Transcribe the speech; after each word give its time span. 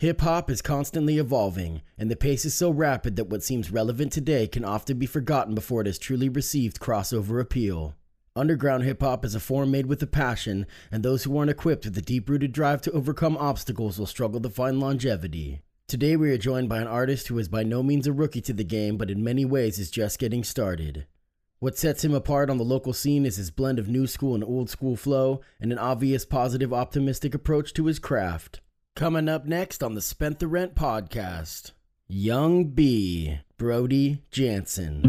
Hip 0.00 0.22
hop 0.22 0.50
is 0.50 0.62
constantly 0.62 1.18
evolving, 1.18 1.82
and 1.98 2.10
the 2.10 2.16
pace 2.16 2.46
is 2.46 2.54
so 2.54 2.70
rapid 2.70 3.16
that 3.16 3.28
what 3.28 3.42
seems 3.42 3.70
relevant 3.70 4.12
today 4.12 4.46
can 4.46 4.64
often 4.64 4.96
be 4.96 5.04
forgotten 5.04 5.54
before 5.54 5.82
it 5.82 5.86
has 5.86 5.98
truly 5.98 6.30
received 6.30 6.80
crossover 6.80 7.38
appeal. 7.38 7.94
Underground 8.34 8.82
hip 8.84 9.02
hop 9.02 9.26
is 9.26 9.34
a 9.34 9.40
form 9.40 9.70
made 9.70 9.84
with 9.84 10.02
a 10.02 10.06
passion, 10.06 10.64
and 10.90 11.02
those 11.02 11.24
who 11.24 11.36
aren't 11.36 11.50
equipped 11.50 11.84
with 11.84 11.98
a 11.98 12.00
deep 12.00 12.30
rooted 12.30 12.50
drive 12.50 12.80
to 12.80 12.92
overcome 12.92 13.36
obstacles 13.36 13.98
will 13.98 14.06
struggle 14.06 14.40
to 14.40 14.48
find 14.48 14.80
longevity. 14.80 15.60
Today, 15.86 16.16
we 16.16 16.30
are 16.30 16.38
joined 16.38 16.70
by 16.70 16.78
an 16.78 16.86
artist 16.86 17.28
who 17.28 17.38
is 17.38 17.50
by 17.50 17.62
no 17.62 17.82
means 17.82 18.06
a 18.06 18.12
rookie 18.14 18.40
to 18.40 18.54
the 18.54 18.64
game, 18.64 18.96
but 18.96 19.10
in 19.10 19.22
many 19.22 19.44
ways 19.44 19.78
is 19.78 19.90
just 19.90 20.18
getting 20.18 20.42
started. 20.42 21.04
What 21.58 21.76
sets 21.76 22.02
him 22.02 22.14
apart 22.14 22.48
on 22.48 22.56
the 22.56 22.64
local 22.64 22.94
scene 22.94 23.26
is 23.26 23.36
his 23.36 23.50
blend 23.50 23.78
of 23.78 23.86
new 23.86 24.06
school 24.06 24.34
and 24.34 24.44
old 24.44 24.70
school 24.70 24.96
flow, 24.96 25.42
and 25.60 25.70
an 25.70 25.78
obvious 25.78 26.24
positive, 26.24 26.72
optimistic 26.72 27.34
approach 27.34 27.74
to 27.74 27.84
his 27.84 27.98
craft. 27.98 28.62
Coming 29.00 29.30
up 29.30 29.46
next 29.46 29.82
on 29.82 29.94
the 29.94 30.02
Spent 30.02 30.40
the 30.40 30.46
Rent 30.46 30.74
podcast, 30.74 31.70
Young 32.06 32.64
B, 32.64 33.40
Brody 33.56 34.24
Jansen. 34.30 35.00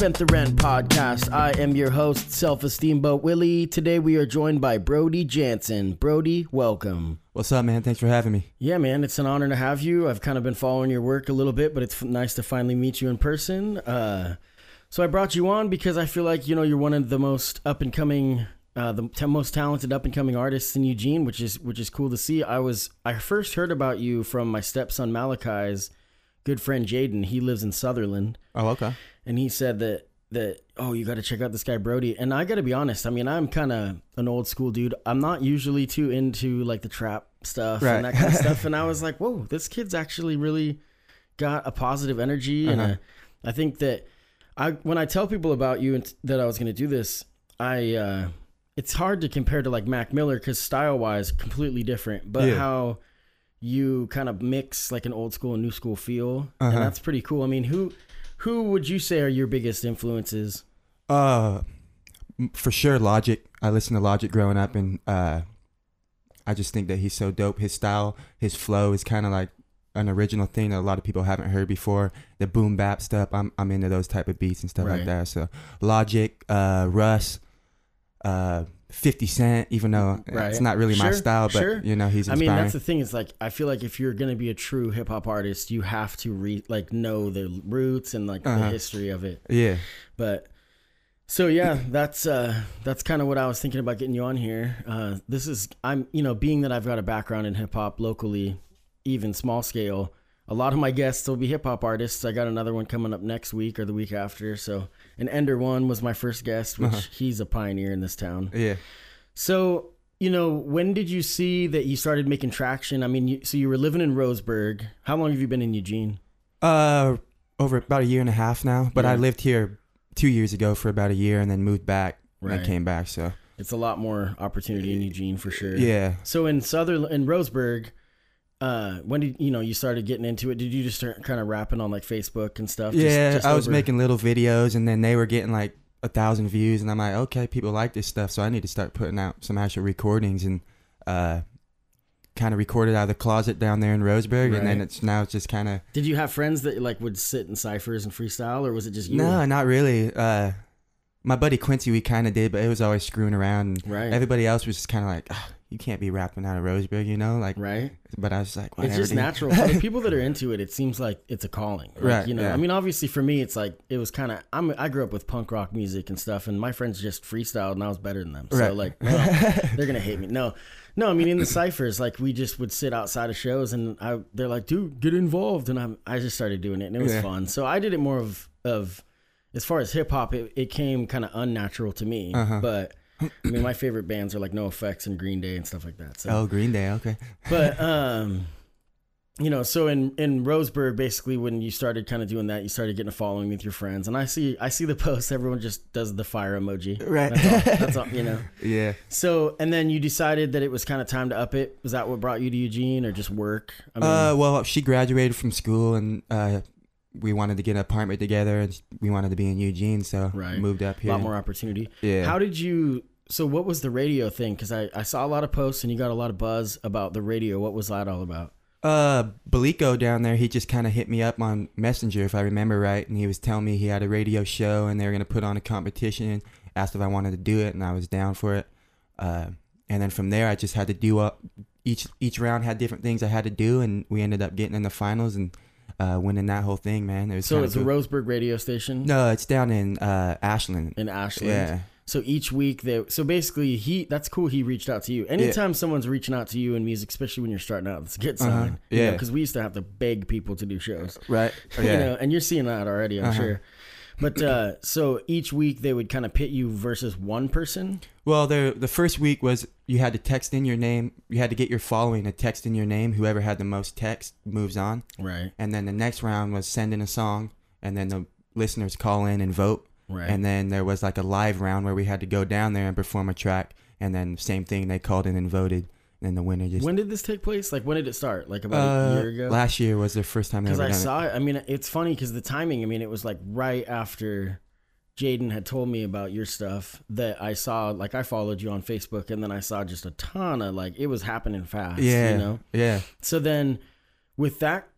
Spent 0.00 0.16
the 0.16 0.24
Rent 0.32 0.56
podcast. 0.56 1.30
I 1.30 1.50
am 1.60 1.76
your 1.76 1.90
host, 1.90 2.30
Self 2.30 2.64
Esteem 2.64 3.00
Boat 3.00 3.22
Willie. 3.22 3.66
Today 3.66 3.98
we 3.98 4.16
are 4.16 4.24
joined 4.24 4.58
by 4.58 4.78
Brody 4.78 5.26
Jansen. 5.26 5.92
Brody, 5.92 6.46
welcome. 6.50 7.20
What's 7.34 7.52
up, 7.52 7.66
man? 7.66 7.82
Thanks 7.82 8.00
for 8.00 8.06
having 8.06 8.32
me. 8.32 8.46
Yeah, 8.58 8.78
man, 8.78 9.04
it's 9.04 9.18
an 9.18 9.26
honor 9.26 9.46
to 9.50 9.56
have 9.56 9.82
you. 9.82 10.08
I've 10.08 10.22
kind 10.22 10.38
of 10.38 10.42
been 10.42 10.54
following 10.54 10.90
your 10.90 11.02
work 11.02 11.28
a 11.28 11.34
little 11.34 11.52
bit, 11.52 11.74
but 11.74 11.82
it's 11.82 12.02
nice 12.02 12.32
to 12.36 12.42
finally 12.42 12.74
meet 12.74 13.02
you 13.02 13.10
in 13.10 13.18
person. 13.18 13.76
Uh, 13.76 14.36
so 14.88 15.04
I 15.04 15.06
brought 15.06 15.34
you 15.34 15.50
on 15.50 15.68
because 15.68 15.98
I 15.98 16.06
feel 16.06 16.24
like 16.24 16.48
you 16.48 16.56
know 16.56 16.62
you're 16.62 16.78
one 16.78 16.94
of 16.94 17.10
the 17.10 17.18
most 17.18 17.60
up 17.66 17.82
and 17.82 17.92
coming, 17.92 18.46
uh, 18.74 18.92
the 18.92 19.06
t- 19.08 19.26
most 19.26 19.52
talented 19.52 19.92
up 19.92 20.06
and 20.06 20.14
coming 20.14 20.34
artists 20.34 20.74
in 20.74 20.82
Eugene, 20.82 21.26
which 21.26 21.42
is 21.42 21.60
which 21.60 21.78
is 21.78 21.90
cool 21.90 22.08
to 22.08 22.16
see. 22.16 22.42
I 22.42 22.58
was 22.60 22.88
I 23.04 23.18
first 23.18 23.54
heard 23.54 23.70
about 23.70 23.98
you 23.98 24.22
from 24.24 24.50
my 24.50 24.60
stepson 24.60 25.12
Malachi's 25.12 25.90
good 26.44 26.58
friend 26.58 26.86
Jaden. 26.86 27.26
He 27.26 27.38
lives 27.38 27.62
in 27.62 27.70
Sutherlin, 27.70 28.36
Oh, 28.54 28.68
okay. 28.68 28.94
And 29.26 29.38
he 29.38 29.48
said 29.48 29.78
that 29.80 30.06
that 30.32 30.60
oh 30.76 30.92
you 30.92 31.04
got 31.04 31.14
to 31.16 31.22
check 31.22 31.40
out 31.40 31.50
this 31.52 31.64
guy 31.64 31.76
Brody. 31.76 32.16
And 32.16 32.32
I 32.32 32.44
got 32.44 32.54
to 32.56 32.62
be 32.62 32.72
honest, 32.72 33.06
I 33.06 33.10
mean 33.10 33.26
I'm 33.26 33.48
kind 33.48 33.72
of 33.72 34.00
an 34.16 34.28
old 34.28 34.46
school 34.46 34.70
dude. 34.70 34.94
I'm 35.04 35.18
not 35.20 35.42
usually 35.42 35.86
too 35.86 36.10
into 36.10 36.62
like 36.64 36.82
the 36.82 36.88
trap 36.88 37.26
stuff 37.42 37.82
Right. 37.82 37.96
and 37.96 38.04
that 38.04 38.14
kind 38.14 38.26
of 38.28 38.34
stuff. 38.34 38.64
And 38.64 38.76
I 38.76 38.84
was 38.86 39.02
like, 39.02 39.16
whoa, 39.18 39.46
this 39.48 39.66
kid's 39.66 39.92
actually 39.94 40.36
really 40.36 40.78
got 41.36 41.66
a 41.66 41.72
positive 41.72 42.20
energy, 42.20 42.68
and 42.68 42.80
Uh-huh. 42.80 42.94
a, 43.44 43.48
I 43.48 43.52
think 43.52 43.78
that 43.78 44.06
I 44.56 44.72
when 44.72 44.98
I 44.98 45.04
tell 45.06 45.26
people 45.26 45.52
about 45.52 45.80
you 45.80 45.94
and 45.94 46.04
t- 46.04 46.14
that 46.24 46.38
I 46.38 46.44
was 46.46 46.58
going 46.58 46.66
to 46.66 46.72
do 46.72 46.86
this, 46.86 47.24
I 47.58 47.94
uh, 47.94 48.28
it's 48.76 48.92
hard 48.92 49.22
to 49.22 49.28
compare 49.28 49.62
to 49.62 49.70
like 49.70 49.86
Mac 49.88 50.12
Miller 50.12 50.38
because 50.38 50.58
style 50.60 50.98
wise, 50.98 51.32
completely 51.32 51.82
different. 51.82 52.30
But 52.30 52.48
Yeah. 52.48 52.54
how 52.56 52.98
you 53.58 54.06
kind 54.08 54.28
of 54.28 54.40
mix 54.42 54.90
like 54.92 55.06
an 55.06 55.12
old 55.12 55.34
school 55.34 55.54
and 55.54 55.62
new 55.62 55.70
school 55.72 55.96
feel, 55.96 56.52
Uh-huh. 56.60 56.70
and 56.70 56.78
that's 56.78 56.98
pretty 56.98 57.20
cool. 57.20 57.42
I 57.42 57.46
mean, 57.46 57.64
who 57.64 57.92
who 58.40 58.64
would 58.64 58.88
you 58.88 58.98
say 58.98 59.20
are 59.20 59.28
your 59.28 59.46
biggest 59.46 59.84
influences? 59.84 60.64
Uh, 61.08 61.62
for 62.54 62.70
sure, 62.70 62.98
Logic. 62.98 63.44
I 63.62 63.70
listened 63.70 63.96
to 63.96 64.00
Logic 64.00 64.30
growing 64.30 64.56
up, 64.56 64.74
and 64.74 64.98
uh, 65.06 65.42
I 66.46 66.54
just 66.54 66.72
think 66.72 66.88
that 66.88 66.96
he's 66.98 67.12
so 67.14 67.30
dope. 67.30 67.58
His 67.58 67.72
style, 67.74 68.16
his 68.38 68.54
flow 68.54 68.92
is 68.92 69.04
kind 69.04 69.26
of 69.26 69.32
like 69.32 69.50
an 69.94 70.08
original 70.08 70.46
thing 70.46 70.70
that 70.70 70.78
a 70.78 70.80
lot 70.80 70.98
of 70.98 71.04
people 71.04 71.24
haven't 71.24 71.50
heard 71.50 71.68
before. 71.68 72.12
The 72.38 72.46
boom 72.46 72.76
bap 72.76 73.02
stuff. 73.02 73.28
I'm 73.32 73.52
I'm 73.58 73.70
into 73.72 73.88
those 73.88 74.06
type 74.08 74.28
of 74.28 74.38
beats 74.38 74.62
and 74.62 74.70
stuff 74.70 74.86
Right. 74.86 74.98
like 74.98 75.06
that. 75.06 75.28
So 75.28 75.48
Logic, 75.80 76.42
uh, 76.48 76.86
Russ, 76.90 77.40
uh, 78.24 78.64
Fifty 78.90 79.26
Cent. 79.26 79.68
Even 79.70 79.90
though 79.92 80.22
Right. 80.30 80.50
it's 80.50 80.60
not 80.60 80.76
really 80.76 80.96
my 80.96 81.10
style, 81.12 81.48
but 81.48 81.58
sure. 81.60 81.80
you 81.82 81.96
know 81.96 82.08
he's 82.08 82.28
I 82.28 82.32
inspiring. 82.32 82.54
mean, 82.56 82.62
that's 82.62 82.72
the 82.72 82.80
thing. 82.80 83.00
Is 83.00 83.12
like 83.14 83.30
I 83.40 83.50
feel 83.50 83.66
like 83.66 83.82
if 83.84 83.98
you're 84.00 84.14
gonna 84.14 84.36
be 84.36 84.50
a 84.50 84.54
true 84.54 84.90
hip 84.90 85.08
hop 85.08 85.26
artist, 85.26 85.70
you 85.70 85.82
have 85.82 86.16
to 86.18 86.32
re 86.32 86.62
like 86.68 86.92
know 86.92 87.30
the 87.30 87.60
roots 87.66 88.14
and 88.14 88.26
like 88.26 88.42
the 88.42 88.50
Uh-huh. 88.50 88.70
history 88.70 89.08
of 89.10 89.24
it. 89.24 89.42
yeah. 89.48 89.76
But 90.16 90.46
so 91.26 91.46
yeah, 91.46 91.78
that's 91.88 92.26
uh 92.26 92.62
that's 92.84 93.02
kind 93.02 93.22
of 93.22 93.28
what 93.28 93.38
I 93.38 93.46
was 93.46 93.60
thinking 93.60 93.80
about 93.80 93.98
getting 93.98 94.14
you 94.14 94.24
on 94.24 94.36
here. 94.36 94.76
Uh 94.86 95.16
this 95.28 95.46
is 95.46 95.68
I'm 95.84 96.06
you 96.12 96.22
know, 96.22 96.34
being 96.34 96.62
that 96.62 96.72
I've 96.72 96.84
got 96.84 96.98
a 96.98 97.02
background 97.02 97.46
in 97.46 97.54
hip 97.54 97.74
hop 97.74 98.00
locally, 98.00 98.58
even 99.04 99.32
small 99.32 99.62
scale, 99.62 100.12
a 100.48 100.54
lot 100.54 100.72
of 100.72 100.78
my 100.78 100.90
guests 100.90 101.28
will 101.28 101.36
be 101.36 101.46
hip 101.46 101.64
hop 101.64 101.84
artists. 101.84 102.24
I 102.24 102.32
got 102.32 102.46
another 102.48 102.74
one 102.74 102.86
coming 102.86 103.14
up 103.14 103.20
next 103.22 103.54
week 103.54 103.78
or 103.78 103.84
the 103.84 103.92
week 103.92 104.12
after. 104.12 104.56
So 104.56 104.88
and 105.18 105.28
Ender 105.28 105.56
One 105.56 105.86
was 105.88 106.02
my 106.02 106.12
first 106.12 106.44
guest, 106.44 106.78
which 106.78 106.88
Uh-huh. 106.92 107.00
he's 107.12 107.40
a 107.40 107.46
pioneer 107.46 107.92
in 107.92 108.00
this 108.00 108.16
town. 108.16 108.50
Yeah. 108.52 108.74
So, 109.34 109.90
you 110.18 110.28
know, 110.30 110.50
when 110.52 110.92
did 110.92 111.08
you 111.08 111.22
see 111.22 111.66
that 111.68 111.86
you 111.86 111.96
started 111.96 112.28
making 112.28 112.50
traction? 112.50 113.02
I 113.02 113.06
mean, 113.06 113.28
you, 113.28 113.40
so 113.44 113.56
you 113.56 113.68
were 113.68 113.78
living 113.78 114.00
in 114.00 114.14
Roseburg. 114.16 114.82
How 115.02 115.16
long 115.16 115.30
have 115.30 115.40
you 115.40 115.48
been 115.48 115.62
in 115.62 115.72
Eugene? 115.72 116.18
Uh, 116.60 117.16
over 117.58 117.76
about 117.76 118.02
a 118.02 118.06
year 118.06 118.20
and 118.20 118.28
a 118.28 118.32
half 118.32 118.64
now. 118.64 118.90
But 118.94 119.04
I 119.06 119.14
lived 119.16 119.40
here 119.42 119.78
two 120.14 120.28
years 120.28 120.52
ago 120.52 120.74
for 120.74 120.88
about 120.88 121.10
a 121.10 121.14
year, 121.14 121.40
and 121.40 121.50
then 121.50 121.62
moved 121.62 121.86
back. 121.86 122.18
And 122.40 122.50
Right. 122.50 122.60
I 122.60 122.64
came 122.64 122.84
back. 122.84 123.06
So 123.06 123.32
It's 123.58 123.70
a 123.70 123.76
lot 123.76 123.98
more 123.98 124.34
opportunity 124.38 124.92
in 124.94 125.00
Eugene 125.02 125.36
for 125.36 125.50
sure. 125.50 125.76
yeah, 125.76 126.14
So 126.24 126.46
in 126.46 126.60
Southern 126.62 127.04
in 127.04 127.26
Roseburg, 127.26 127.90
uh, 128.60 128.96
when 128.98 129.20
did 129.20 129.36
you 129.38 129.50
know 129.50 129.60
you 129.60 129.74
started 129.74 130.04
getting 130.06 130.24
into 130.24 130.50
it? 130.50 130.56
Did 130.58 130.72
you 130.72 130.82
just 130.82 130.98
start 130.98 131.22
kind 131.24 131.40
of 131.40 131.46
rapping 131.48 131.80
on 131.80 131.90
like 131.90 132.02
Facebook 132.02 132.58
and 132.58 132.68
stuff? 132.68 132.92
Just- 132.92 133.04
yeah. 133.04 133.32
just 133.34 133.46
I 133.46 133.54
was 133.54 133.66
over- 133.66 133.72
making 133.72 133.98
little 133.98 134.18
videos, 134.18 134.74
and 134.74 134.86
then 134.86 135.00
they 135.00 135.16
were 135.16 135.26
getting 135.26 135.52
like 135.52 135.76
a 136.02 136.08
thousand 136.08 136.48
views, 136.48 136.80
and 136.82 136.90
I'm 136.90 136.98
like, 136.98 137.14
okay, 137.14 137.46
people 137.46 137.72
like 137.72 137.92
this 137.92 138.06
stuff, 138.06 138.30
so 138.30 138.42
I 138.42 138.48
need 138.48 138.62
to 138.62 138.68
start 138.68 138.92
putting 138.94 139.18
out 139.18 139.44
some 139.44 139.58
actual 139.58 139.82
recordings 139.82 140.44
and 140.44 140.60
uh, 141.06 141.40
kind 142.36 142.54
of 142.54 142.58
recorded 142.58 142.94
out 142.94 143.02
of 143.02 143.08
the 143.08 143.14
closet 143.14 143.58
down 143.58 143.80
there 143.80 143.92
in 143.94 144.00
Roseburg, 144.02 144.56
and 144.56 144.66
then 144.66 144.80
it's 144.80 145.02
now 145.02 145.22
it's 145.22 145.32
just 145.32 145.48
kind 145.48 145.68
of 145.68 145.80
Did 145.92 146.06
you 146.06 146.16
have 146.16 146.32
friends 146.32 146.62
that 146.62 146.80
like 146.80 147.00
would 147.00 147.18
sit 147.18 147.46
in 147.48 147.56
ciphers 147.56 148.04
and 148.04 148.14
freestyle, 148.14 148.66
or 148.66 148.72
was 148.72 148.86
it 148.86 148.92
just 148.92 149.10
you? 149.10 149.16
no, 149.18 149.44
not 149.46 149.66
really. 149.66 150.12
Uh, 150.14 150.52
my 151.22 151.36
buddy 151.36 151.58
Quincy, 151.58 151.90
we 151.90 152.00
kind 152.00 152.26
of 152.26 152.32
did, 152.32 152.50
but 152.52 152.62
it 152.62 152.68
was 152.68 152.80
always 152.80 153.02
screwing 153.04 153.34
around. 153.34 153.66
And 153.84 153.90
Right. 153.90 154.12
Everybody 154.12 154.46
else 154.46 154.66
was 154.66 154.76
just 154.76 154.88
kind 154.88 155.04
of 155.04 155.10
like, 155.10 155.26
"Ah, 155.30 155.48
you 155.70 155.78
can't 155.78 156.00
be 156.00 156.10
rapping 156.10 156.44
out 156.44 156.56
of 156.58 156.64
Roseburg, 156.64 157.06
you 157.06 157.16
know, 157.16 157.38
like. 157.38 157.56
Right. 157.58 157.92
But 158.18 158.32
I 158.32 158.40
was 158.40 158.56
like, 158.56 158.76
whatever. 158.76 158.92
It's 158.92 159.08
just 159.08 159.14
natural. 159.14 159.54
For 159.54 159.68
the 159.68 159.80
people 159.80 160.00
that 160.02 160.12
are 160.12 160.20
into 160.20 160.52
it, 160.52 160.60
it 160.60 160.72
seems 160.72 160.98
like 160.98 161.22
it's 161.28 161.44
a 161.44 161.48
calling. 161.48 161.92
Like, 161.94 162.04
Right, 162.04 162.28
You 162.28 162.34
know, 162.34 162.42
yeah. 162.42 162.52
I 162.52 162.56
mean, 162.56 162.70
obviously 162.72 163.06
for 163.08 163.22
me, 163.22 163.40
it's 163.40 163.54
like, 163.56 163.78
it 163.88 163.96
was 163.98 164.10
kind 164.10 164.32
of, 164.32 164.40
I'm, 164.52 164.74
I 164.76 164.88
grew 164.88 165.04
up 165.04 165.12
with 165.12 165.26
punk 165.28 165.52
rock 165.52 165.72
music 165.72 166.10
and 166.10 166.18
stuff, 166.18 166.48
and 166.48 166.60
my 166.60 166.72
friends 166.72 167.00
just 167.00 167.22
freestyled 167.22 167.72
and 167.72 167.84
I 167.84 167.88
was 167.88 167.98
better 167.98 168.18
than 168.24 168.32
them. 168.32 168.48
So, 168.50 168.58
Right. 168.58 168.74
like, 168.74 168.96
well, 169.00 169.16
they're 169.76 169.86
going 169.86 169.94
to 169.94 170.00
hate 170.00 170.18
me. 170.18 170.26
No, 170.26 170.54
no, 170.96 171.08
I 171.08 171.12
mean, 171.14 171.28
in 171.28 171.38
the 171.38 171.46
ciphers, 171.46 172.00
like, 172.00 172.18
we 172.18 172.32
just 172.32 172.58
would 172.58 172.72
sit 172.72 172.92
outside 172.92 173.30
of 173.30 173.36
shows 173.36 173.72
and 173.72 173.96
I, 174.00 174.18
they're 174.34 174.48
like, 174.48 174.66
dude, 174.66 174.98
get 174.98 175.14
involved. 175.14 175.68
And 175.68 175.78
I'm, 175.78 175.98
I 176.04 176.18
just 176.18 176.34
started 176.34 176.62
doing 176.62 176.82
it 176.82 176.86
and 176.86 176.96
it 176.96 177.02
was 177.02 177.12
Yeah. 177.14 177.22
fun. 177.22 177.46
So 177.46 177.64
I 177.64 177.78
did 177.78 177.94
it 177.94 178.00
more 178.00 178.18
of, 178.18 178.48
of, 178.64 179.04
as 179.54 179.64
far 179.64 179.78
as 179.78 179.92
hip 179.92 180.10
hop, 180.10 180.34
it, 180.34 180.52
it 180.56 180.66
came 180.70 181.06
kind 181.06 181.24
of 181.24 181.30
unnatural 181.32 181.92
to 181.92 182.04
me. 182.06 182.32
Uh-huh. 182.34 182.58
But, 182.60 182.94
I 183.20 183.30
mean, 183.44 183.62
my 183.62 183.72
favorite 183.74 184.08
bands 184.08 184.34
are 184.34 184.38
like 184.38 184.52
NOFX 184.52 185.06
and 185.06 185.18
Green 185.18 185.40
Day 185.40 185.56
and 185.56 185.66
stuff 185.66 185.84
like 185.84 185.96
that. 185.98 186.20
So, 186.20 186.30
Oh, 186.30 186.46
Green 186.46 186.72
Day. 186.72 186.90
Okay. 186.92 187.16
but 187.50 187.80
um 187.80 188.46
you 189.38 189.48
know, 189.48 189.62
so 189.62 189.86
in 189.88 190.12
in 190.18 190.44
Roseburg, 190.44 190.96
basically, 190.96 191.38
when 191.38 191.62
you 191.62 191.70
started 191.70 192.06
kind 192.06 192.22
of 192.22 192.28
doing 192.28 192.48
that, 192.48 192.62
you 192.62 192.68
started 192.68 192.94
getting 192.96 193.08
a 193.08 193.12
following 193.12 193.48
with 193.48 193.64
your 193.64 193.72
friends, 193.72 194.06
and 194.06 194.14
I 194.14 194.26
see 194.26 194.54
I 194.60 194.68
see 194.68 194.84
the 194.84 194.94
posts. 195.06 195.32
Everyone 195.32 195.60
just 195.60 195.90
does 195.94 196.14
the 196.14 196.24
fire 196.24 196.60
emoji, 196.60 197.02
Right. 197.08 197.32
That's 197.32 197.46
all, 197.68 197.76
that's 197.78 197.96
all 197.96 198.08
you 198.08 198.22
know. 198.22 198.38
Yeah. 198.62 198.92
So, 199.08 199.56
and 199.58 199.72
then 199.72 199.88
you 199.88 199.98
decided 199.98 200.52
that 200.52 200.62
it 200.62 200.70
was 200.70 200.84
kind 200.84 201.00
of 201.00 201.06
time 201.08 201.30
to 201.30 201.38
up 201.38 201.54
it. 201.54 201.78
Was 201.82 201.92
that 201.92 202.06
what 202.06 202.20
brought 202.20 202.42
you 202.42 202.50
to 202.50 202.56
Eugene, 202.56 203.06
or 203.06 203.12
just 203.12 203.30
work? 203.30 203.72
I 203.96 204.30
uh, 204.30 204.36
well, 204.36 204.62
she 204.62 204.82
graduated 204.82 205.34
from 205.34 205.52
school, 205.52 205.94
and 205.94 206.22
uh, 206.30 206.60
we 207.18 207.32
wanted 207.32 207.56
to 207.56 207.62
get 207.62 207.72
an 207.72 207.78
apartment 207.78 208.20
together, 208.20 208.60
and 208.60 208.82
we 209.00 209.08
wanted 209.08 209.30
to 209.30 209.36
be 209.36 209.48
in 209.50 209.58
Eugene, 209.58 210.04
so 210.04 210.30
Right. 210.34 210.58
moved 210.58 210.82
up 210.82 210.98
a 210.98 211.00
here. 211.00 211.12
lot 211.12 211.22
more 211.22 211.34
opportunity. 211.34 211.88
Yeah. 212.02 212.26
How 212.26 212.38
did 212.38 212.58
you? 212.58 213.04
So, 213.30 213.46
what 213.46 213.64
was 213.64 213.80
the 213.80 213.90
radio 213.90 214.28
thing? 214.28 214.54
Because 214.54 214.72
I 214.72 214.90
I 214.94 215.02
saw 215.02 215.24
a 215.24 215.28
lot 215.28 215.44
of 215.44 215.52
posts, 215.52 215.84
and 215.84 215.92
you 215.92 215.98
got 215.98 216.10
a 216.10 216.14
lot 216.14 216.30
of 216.30 216.38
buzz 216.38 216.78
about 216.84 217.12
the 217.12 217.22
radio. 217.22 217.58
What 217.58 217.72
was 217.72 217.88
that 217.88 218.08
all 218.08 218.22
about? 218.22 218.52
Uh, 218.82 219.24
Belico 219.48 219.98
down 219.98 220.22
there, 220.22 220.36
he 220.36 220.48
just 220.48 220.66
kind 220.66 220.86
of 220.86 220.92
hit 220.94 221.06
me 221.08 221.22
up 221.22 221.40
on 221.40 221.68
Messenger, 221.76 222.24
if 222.24 222.34
I 222.34 222.40
remember 222.40 222.80
right, 222.80 223.06
and 223.06 223.16
he 223.18 223.26
was 223.26 223.38
telling 223.38 223.66
me 223.66 223.76
he 223.76 223.86
had 223.88 224.02
a 224.02 224.08
radio 224.08 224.42
show 224.42 224.86
and 224.86 224.98
they 224.98 225.04
were 225.04 225.12
gonna 225.12 225.24
put 225.26 225.44
on 225.44 225.56
a 225.56 225.60
competition. 225.60 226.42
Asked 226.74 226.94
if 226.94 227.00
I 227.02 227.06
wanted 227.06 227.32
to 227.32 227.36
do 227.36 227.58
it, 227.60 227.74
and 227.74 227.84
I 227.84 227.92
was 227.92 228.08
down 228.08 228.34
for 228.34 228.54
it. 228.54 228.66
Uh, 229.18 229.46
and 229.88 230.00
then 230.02 230.08
from 230.10 230.30
there, 230.30 230.48
I 230.48 230.54
just 230.54 230.74
had 230.74 230.86
to 230.86 230.94
do 230.94 231.18
up. 231.18 231.40
Each 231.84 232.06
each 232.20 232.38
round 232.38 232.64
had 232.64 232.78
different 232.78 233.02
things 233.02 233.22
I 233.22 233.26
had 233.26 233.44
to 233.44 233.50
do, 233.50 233.80
and 233.80 234.04
we 234.08 234.22
ended 234.22 234.40
up 234.40 234.56
getting 234.56 234.74
in 234.74 234.82
the 234.82 234.90
finals 234.90 235.36
and 235.36 235.54
uh, 235.98 236.18
winning 236.22 236.46
that 236.46 236.64
whole 236.64 236.76
thing, 236.76 237.06
man. 237.06 237.30
It 237.30 237.36
was 237.36 237.46
So 237.46 237.62
it's 237.62 237.76
a. 237.76 237.80
Roseburg 237.80 238.26
radio 238.26 238.56
station 238.56 239.04
No, 239.04 239.30
it's 239.30 239.44
down 239.44 239.70
in 239.70 239.98
uh, 239.98 240.38
Ashland. 240.42 240.94
in 240.96 241.08
Ashland. 241.08 241.50
Yeah, 241.50 241.78
So 242.10 242.22
each 242.24 242.50
week 242.50 242.82
they 242.82 243.04
so 243.08 243.22
basically 243.22 243.76
he 243.76 244.04
that's 244.04 244.28
cool 244.28 244.48
he 244.48 244.62
reached 244.64 244.88
out 244.88 245.04
to 245.04 245.12
you. 245.12 245.26
Anytime 245.26 245.72
someone 245.74 245.74
someone's 245.74 246.08
reaching 246.08 246.34
out 246.34 246.48
to 246.48 246.58
you 246.58 246.74
in 246.74 246.84
music, 246.84 247.08
especially 247.10 247.42
when 247.42 247.50
you're 247.50 247.60
starting 247.60 247.88
out, 247.88 248.02
it's 248.02 248.16
a 248.16 248.20
good 248.20 248.38
sign. 248.38 248.50
Uh-huh. 248.50 248.76
Yeah. 248.90 249.10
Because 249.12 249.30
we 249.30 249.40
used 249.40 249.54
to 249.54 249.62
have 249.62 249.74
to 249.74 249.80
beg 249.82 250.26
people 250.26 250.56
to 250.56 250.66
do 250.66 250.78
shows. 250.78 251.18
right. 251.28 251.52
You 251.78 251.84
know, 251.84 252.16
and 252.20 252.32
you're 252.32 252.40
seeing 252.40 252.66
that 252.66 252.86
already, 252.88 253.18
I'm 253.20 253.26
Uh-huh. 253.26 253.40
sure. 253.40 253.60
But 254.20 254.42
uh 254.42 254.80
so 254.82 255.20
each 255.28 255.52
week 255.52 255.80
they 255.82 255.92
would 255.94 256.08
kind 256.08 256.26
of 256.26 256.34
pit 256.34 256.50
you 256.50 256.70
versus 256.70 257.16
one 257.16 257.48
person. 257.48 258.00
Well, 258.24 258.46
the 258.46 258.74
the 258.76 258.88
first 258.88 259.18
week 259.18 259.42
was 259.42 259.66
you 259.86 259.98
had 259.98 260.12
to 260.12 260.18
text 260.18 260.52
in 260.52 260.64
your 260.64 260.76
name. 260.76 261.12
You 261.28 261.38
had 261.38 261.50
to 261.50 261.56
get 261.56 261.70
your 261.70 261.78
following 261.78 262.24
to 262.24 262.32
text 262.32 262.66
in 262.66 262.74
your 262.74 262.86
name. 262.86 263.14
Whoever 263.14 263.40
had 263.40 263.58
the 263.58 263.64
most 263.64 263.96
text 263.96 264.34
moves 264.44 264.76
on. 264.76 265.02
Right. 265.18 265.52
And 265.58 265.72
then 265.72 265.84
the 265.86 265.92
next 265.92 266.22
round 266.22 266.52
was 266.52 266.66
send 266.66 266.92
in 266.92 267.00
a 267.00 267.06
song, 267.06 267.50
and 267.82 267.96
then 267.96 268.08
the 268.08 268.26
listeners 268.54 268.94
call 268.96 269.26
in 269.26 269.40
and 269.40 269.52
vote. 269.54 269.86
Right. 270.10 270.28
And 270.28 270.44
then 270.44 270.68
there 270.68 270.84
was 270.84 271.02
like 271.02 271.18
a 271.18 271.22
live 271.22 271.60
round 271.60 271.84
where 271.84 271.94
we 271.94 272.04
had 272.04 272.20
to 272.20 272.26
go 272.26 272.44
down 272.44 272.72
there 272.72 272.86
and 272.86 272.96
perform 272.96 273.28
a 273.28 273.34
track. 273.34 273.74
And 274.00 274.14
then 274.14 274.36
same 274.36 274.64
thing, 274.64 274.88
they 274.88 274.98
called 274.98 275.26
in 275.26 275.36
and 275.36 275.48
voted. 275.48 275.88
And 276.20 276.26
then 276.26 276.34
the 276.34 276.42
winner 276.42 276.68
just 276.68 276.84
when 276.84 276.96
did 276.96 277.08
this 277.08 277.22
take 277.22 277.42
place? 277.42 277.72
Like 277.72 277.84
when 277.84 277.96
did 277.96 278.06
it 278.06 278.14
start? 278.14 278.50
Like 278.50 278.64
about 278.64 278.86
a 278.86 278.90
uh, 278.90 279.20
year 279.20 279.28
ago? 279.30 279.48
last 279.48 279.80
year 279.80 279.96
was 279.96 280.12
the 280.12 280.22
first 280.22 280.50
time 280.50 280.64
they 280.64 280.70
Because 280.70 280.80
I 280.80 280.88
done 280.88 280.98
saw 280.98 281.24
it. 281.24 281.32
I 281.34 281.38
mean, 281.38 281.62
it's 281.66 281.88
funny 281.88 282.14
because 282.14 282.32
the 282.34 282.42
timing. 282.42 282.82
I 282.82 282.86
mean, 282.86 283.00
it 283.00 283.08
was 283.08 283.24
like 283.24 283.38
right 283.42 283.88
after 283.88 284.60
Jaden 285.16 285.50
had 285.50 285.64
told 285.64 285.88
me 285.88 286.02
about 286.02 286.32
your 286.32 286.44
stuff 286.44 287.02
that 287.08 287.42
I 287.42 287.54
saw. 287.54 287.90
Like 287.90 288.14
I 288.14 288.22
followed 288.22 288.60
you 288.60 288.70
on 288.70 288.82
Facebook, 288.82 289.30
and 289.30 289.42
then 289.42 289.50
I 289.50 289.60
saw 289.60 289.82
just 289.82 290.04
a 290.04 290.10
ton 290.12 290.60
of 290.60 290.74
like 290.74 290.98
it 290.98 291.06
was 291.06 291.22
happening 291.22 291.64
fast. 291.64 292.02
Yeah, 292.02 292.32
you 292.32 292.38
know. 292.38 292.58
yeah. 292.74 293.00
So 293.22 293.38
then, 293.38 293.78
with 294.36 294.58
that 294.60 294.89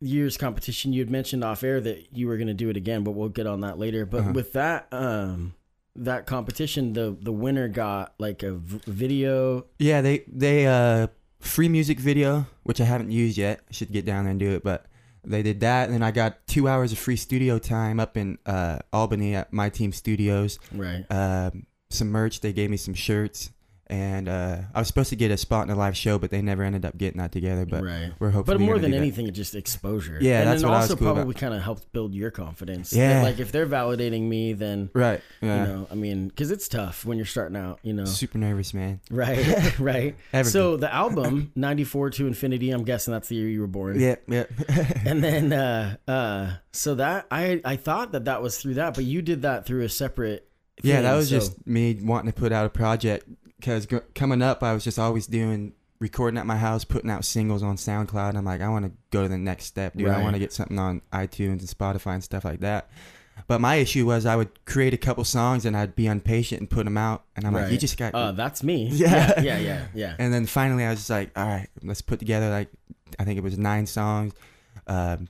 year's 0.00 0.36
competition, 0.36 0.92
you 0.92 1.00
had 1.00 1.10
mentioned 1.10 1.42
off 1.44 1.62
air 1.64 1.80
that 1.80 2.08
you 2.16 2.28
were 2.28 2.36
going 2.36 2.46
to 2.48 2.54
do 2.54 2.68
it 2.70 2.76
again, 2.76 3.02
but 3.04 3.12
we'll 3.12 3.28
get 3.28 3.46
on 3.46 3.60
that 3.62 3.78
later. 3.78 4.06
But 4.06 4.20
Uh-huh. 4.20 4.32
with 4.32 4.52
that, 4.52 4.86
um, 4.92 5.54
that 5.96 6.26
competition, 6.26 6.92
the 6.92 7.16
the 7.20 7.32
winner 7.32 7.66
got 7.68 8.14
like 8.18 8.42
a 8.44 8.52
v- 8.52 8.80
video. 8.86 9.66
Yeah, 9.80 10.00
they 10.00 10.24
they 10.32 10.66
uh 10.66 11.08
free 11.40 11.68
music 11.68 11.98
video, 11.98 12.46
which 12.62 12.80
I 12.80 12.84
haven't 12.84 13.10
used 13.10 13.36
yet. 13.36 13.60
I 13.68 13.72
should 13.72 13.90
get 13.92 14.04
down 14.04 14.24
there 14.24 14.30
and 14.30 14.38
do 14.40 14.50
it, 14.52 14.62
but 14.62 14.86
they 15.24 15.42
did 15.42 15.58
that, 15.60 15.86
and 15.86 15.94
then 15.94 16.02
I 16.04 16.12
got 16.12 16.46
two 16.46 16.68
hours 16.68 16.92
of 16.92 16.98
free 16.98 17.16
studio 17.16 17.58
time 17.58 17.98
up 17.98 18.16
in 18.16 18.38
uh, 18.46 18.78
Albany 18.92 19.34
at 19.34 19.52
my 19.52 19.68
team 19.68 19.92
studios. 19.92 20.58
Right. 20.72 21.04
Um 21.10 21.66
some 21.90 22.10
merch. 22.10 22.40
They 22.40 22.52
gave 22.52 22.70
me 22.70 22.76
some 22.76 22.94
shirts, 22.94 23.50
and 23.90 24.28
uh, 24.28 24.58
I 24.74 24.80
was 24.80 24.88
supposed 24.88 25.08
to 25.10 25.16
get 25.16 25.30
a 25.30 25.36
spot 25.38 25.66
in 25.66 25.70
a 25.72 25.74
live 25.74 25.96
show, 25.96 26.18
but 26.18 26.30
they 26.30 26.42
never 26.42 26.62
ended 26.62 26.84
up 26.84 26.98
getting 26.98 27.18
that 27.20 27.32
together. 27.32 27.64
But 27.64 27.82
right. 27.82 28.12
we're 28.18 28.30
hopefully. 28.30 28.58
But 28.58 28.64
more 28.64 28.78
than 28.78 28.90
that. 28.90 28.98
anything, 28.98 29.26
it 29.26 29.30
just 29.32 29.54
exposure. 29.54 30.18
Yeah, 30.20 30.40
and 30.40 30.48
that's 30.50 30.60
then 30.60 30.70
what 30.70 30.76
I 30.76 30.80
was 30.80 30.90
also 30.90 30.96
cool 31.02 31.14
probably 31.14 31.34
kind 31.34 31.54
of 31.54 31.62
helped 31.62 31.90
build 31.92 32.14
your 32.14 32.30
confidence. 32.30 32.92
Yeah. 32.92 33.22
like 33.22 33.38
if 33.38 33.50
they're 33.50 33.66
validating 33.66 34.28
me, 34.28 34.52
then 34.52 34.90
Right. 34.92 35.22
Yeah. 35.40 35.66
you 35.66 35.72
know, 35.72 35.86
I 35.90 35.94
mean, 35.94 36.28
because 36.28 36.50
it's 36.50 36.68
tough 36.68 37.06
when 37.06 37.16
you're 37.16 37.26
starting 37.26 37.56
out. 37.56 37.80
You 37.82 37.94
know, 37.94 38.04
Super 38.04 38.36
nervous, 38.36 38.74
man. 38.74 39.00
right, 39.10 39.78
right. 39.80 40.16
So 40.42 40.76
the 40.76 40.92
album 40.92 41.52
'94 41.56 42.10
to 42.10 42.26
Infinity. 42.26 42.70
I'm 42.70 42.84
guessing 42.84 43.12
that's 43.12 43.28
the 43.28 43.36
year 43.36 43.48
you 43.48 43.60
were 43.60 43.66
born. 43.66 43.98
Yep. 43.98 44.24
Yep. 44.28 44.50
And 45.06 45.24
then, 45.24 45.52
uh, 45.52 45.96
uh, 46.06 46.50
so 46.72 46.94
that 46.96 47.26
I 47.30 47.62
I 47.64 47.76
thought 47.76 48.12
that 48.12 48.26
that 48.26 48.42
was 48.42 48.58
through 48.58 48.74
that, 48.74 48.94
but 48.94 49.04
you 49.04 49.22
did 49.22 49.42
that 49.42 49.64
through 49.64 49.84
a 49.84 49.88
separate. 49.88 50.44
Yeah, 50.82 51.00
that 51.00 51.14
was 51.14 51.30
so- 51.30 51.36
just 51.36 51.66
me 51.66 51.98
wanting 52.02 52.30
to 52.30 52.38
put 52.38 52.52
out 52.52 52.66
a 52.66 52.68
project 52.68 53.26
because 53.58 53.86
gr- 53.86 53.98
coming 54.14 54.42
up, 54.42 54.62
I 54.62 54.72
was 54.72 54.84
just 54.84 54.98
always 54.98 55.26
doing 55.26 55.74
recording 56.00 56.38
at 56.38 56.46
my 56.46 56.56
house, 56.56 56.84
putting 56.84 57.10
out 57.10 57.24
singles 57.24 57.62
on 57.62 57.76
SoundCloud. 57.76 58.36
I'm 58.36 58.44
like, 58.44 58.60
I 58.60 58.68
want 58.68 58.84
to 58.86 58.92
go 59.10 59.22
to 59.24 59.28
the 59.28 59.38
next 59.38 59.64
step, 59.64 59.94
dude. 59.96 60.08
Right. 60.08 60.18
I 60.18 60.22
want 60.22 60.34
to 60.34 60.38
get 60.38 60.52
something 60.52 60.78
on 60.78 61.02
iTunes 61.12 61.60
and 61.60 61.62
Spotify 61.62 62.14
and 62.14 62.24
stuff 62.24 62.44
like 62.44 62.60
that. 62.60 62.90
But 63.46 63.60
my 63.60 63.76
issue 63.76 64.04
was 64.04 64.26
I 64.26 64.36
would 64.36 64.64
create 64.64 64.94
a 64.94 64.98
couple 64.98 65.24
songs 65.24 65.64
and 65.64 65.76
I'd 65.76 65.94
be 65.94 66.06
impatient 66.06 66.60
and 66.60 66.68
put 66.68 66.84
them 66.84 66.98
out, 66.98 67.24
and 67.36 67.46
I'm 67.46 67.52
like, 67.52 67.70
you 67.70 67.78
just 67.78 67.96
got. 67.96 68.14
Uh, 68.14 68.32
that's 68.32 68.62
me. 68.62 68.88
Yeah. 68.92 69.40
yeah, 69.40 69.42
yeah, 69.42 69.58
yeah. 69.58 69.86
yeah. 69.94 70.16
and 70.18 70.34
then 70.34 70.46
finally, 70.46 70.84
I 70.84 70.90
was 70.90 71.00
just 71.00 71.10
like, 71.10 71.30
all 71.36 71.46
right, 71.46 71.68
let's 71.82 72.02
put 72.02 72.18
together 72.18 72.50
like 72.50 72.68
I 73.18 73.24
think 73.24 73.38
it 73.38 73.42
was 73.42 73.56
nine 73.56 73.86
songs. 73.86 74.34
Um, 74.86 75.28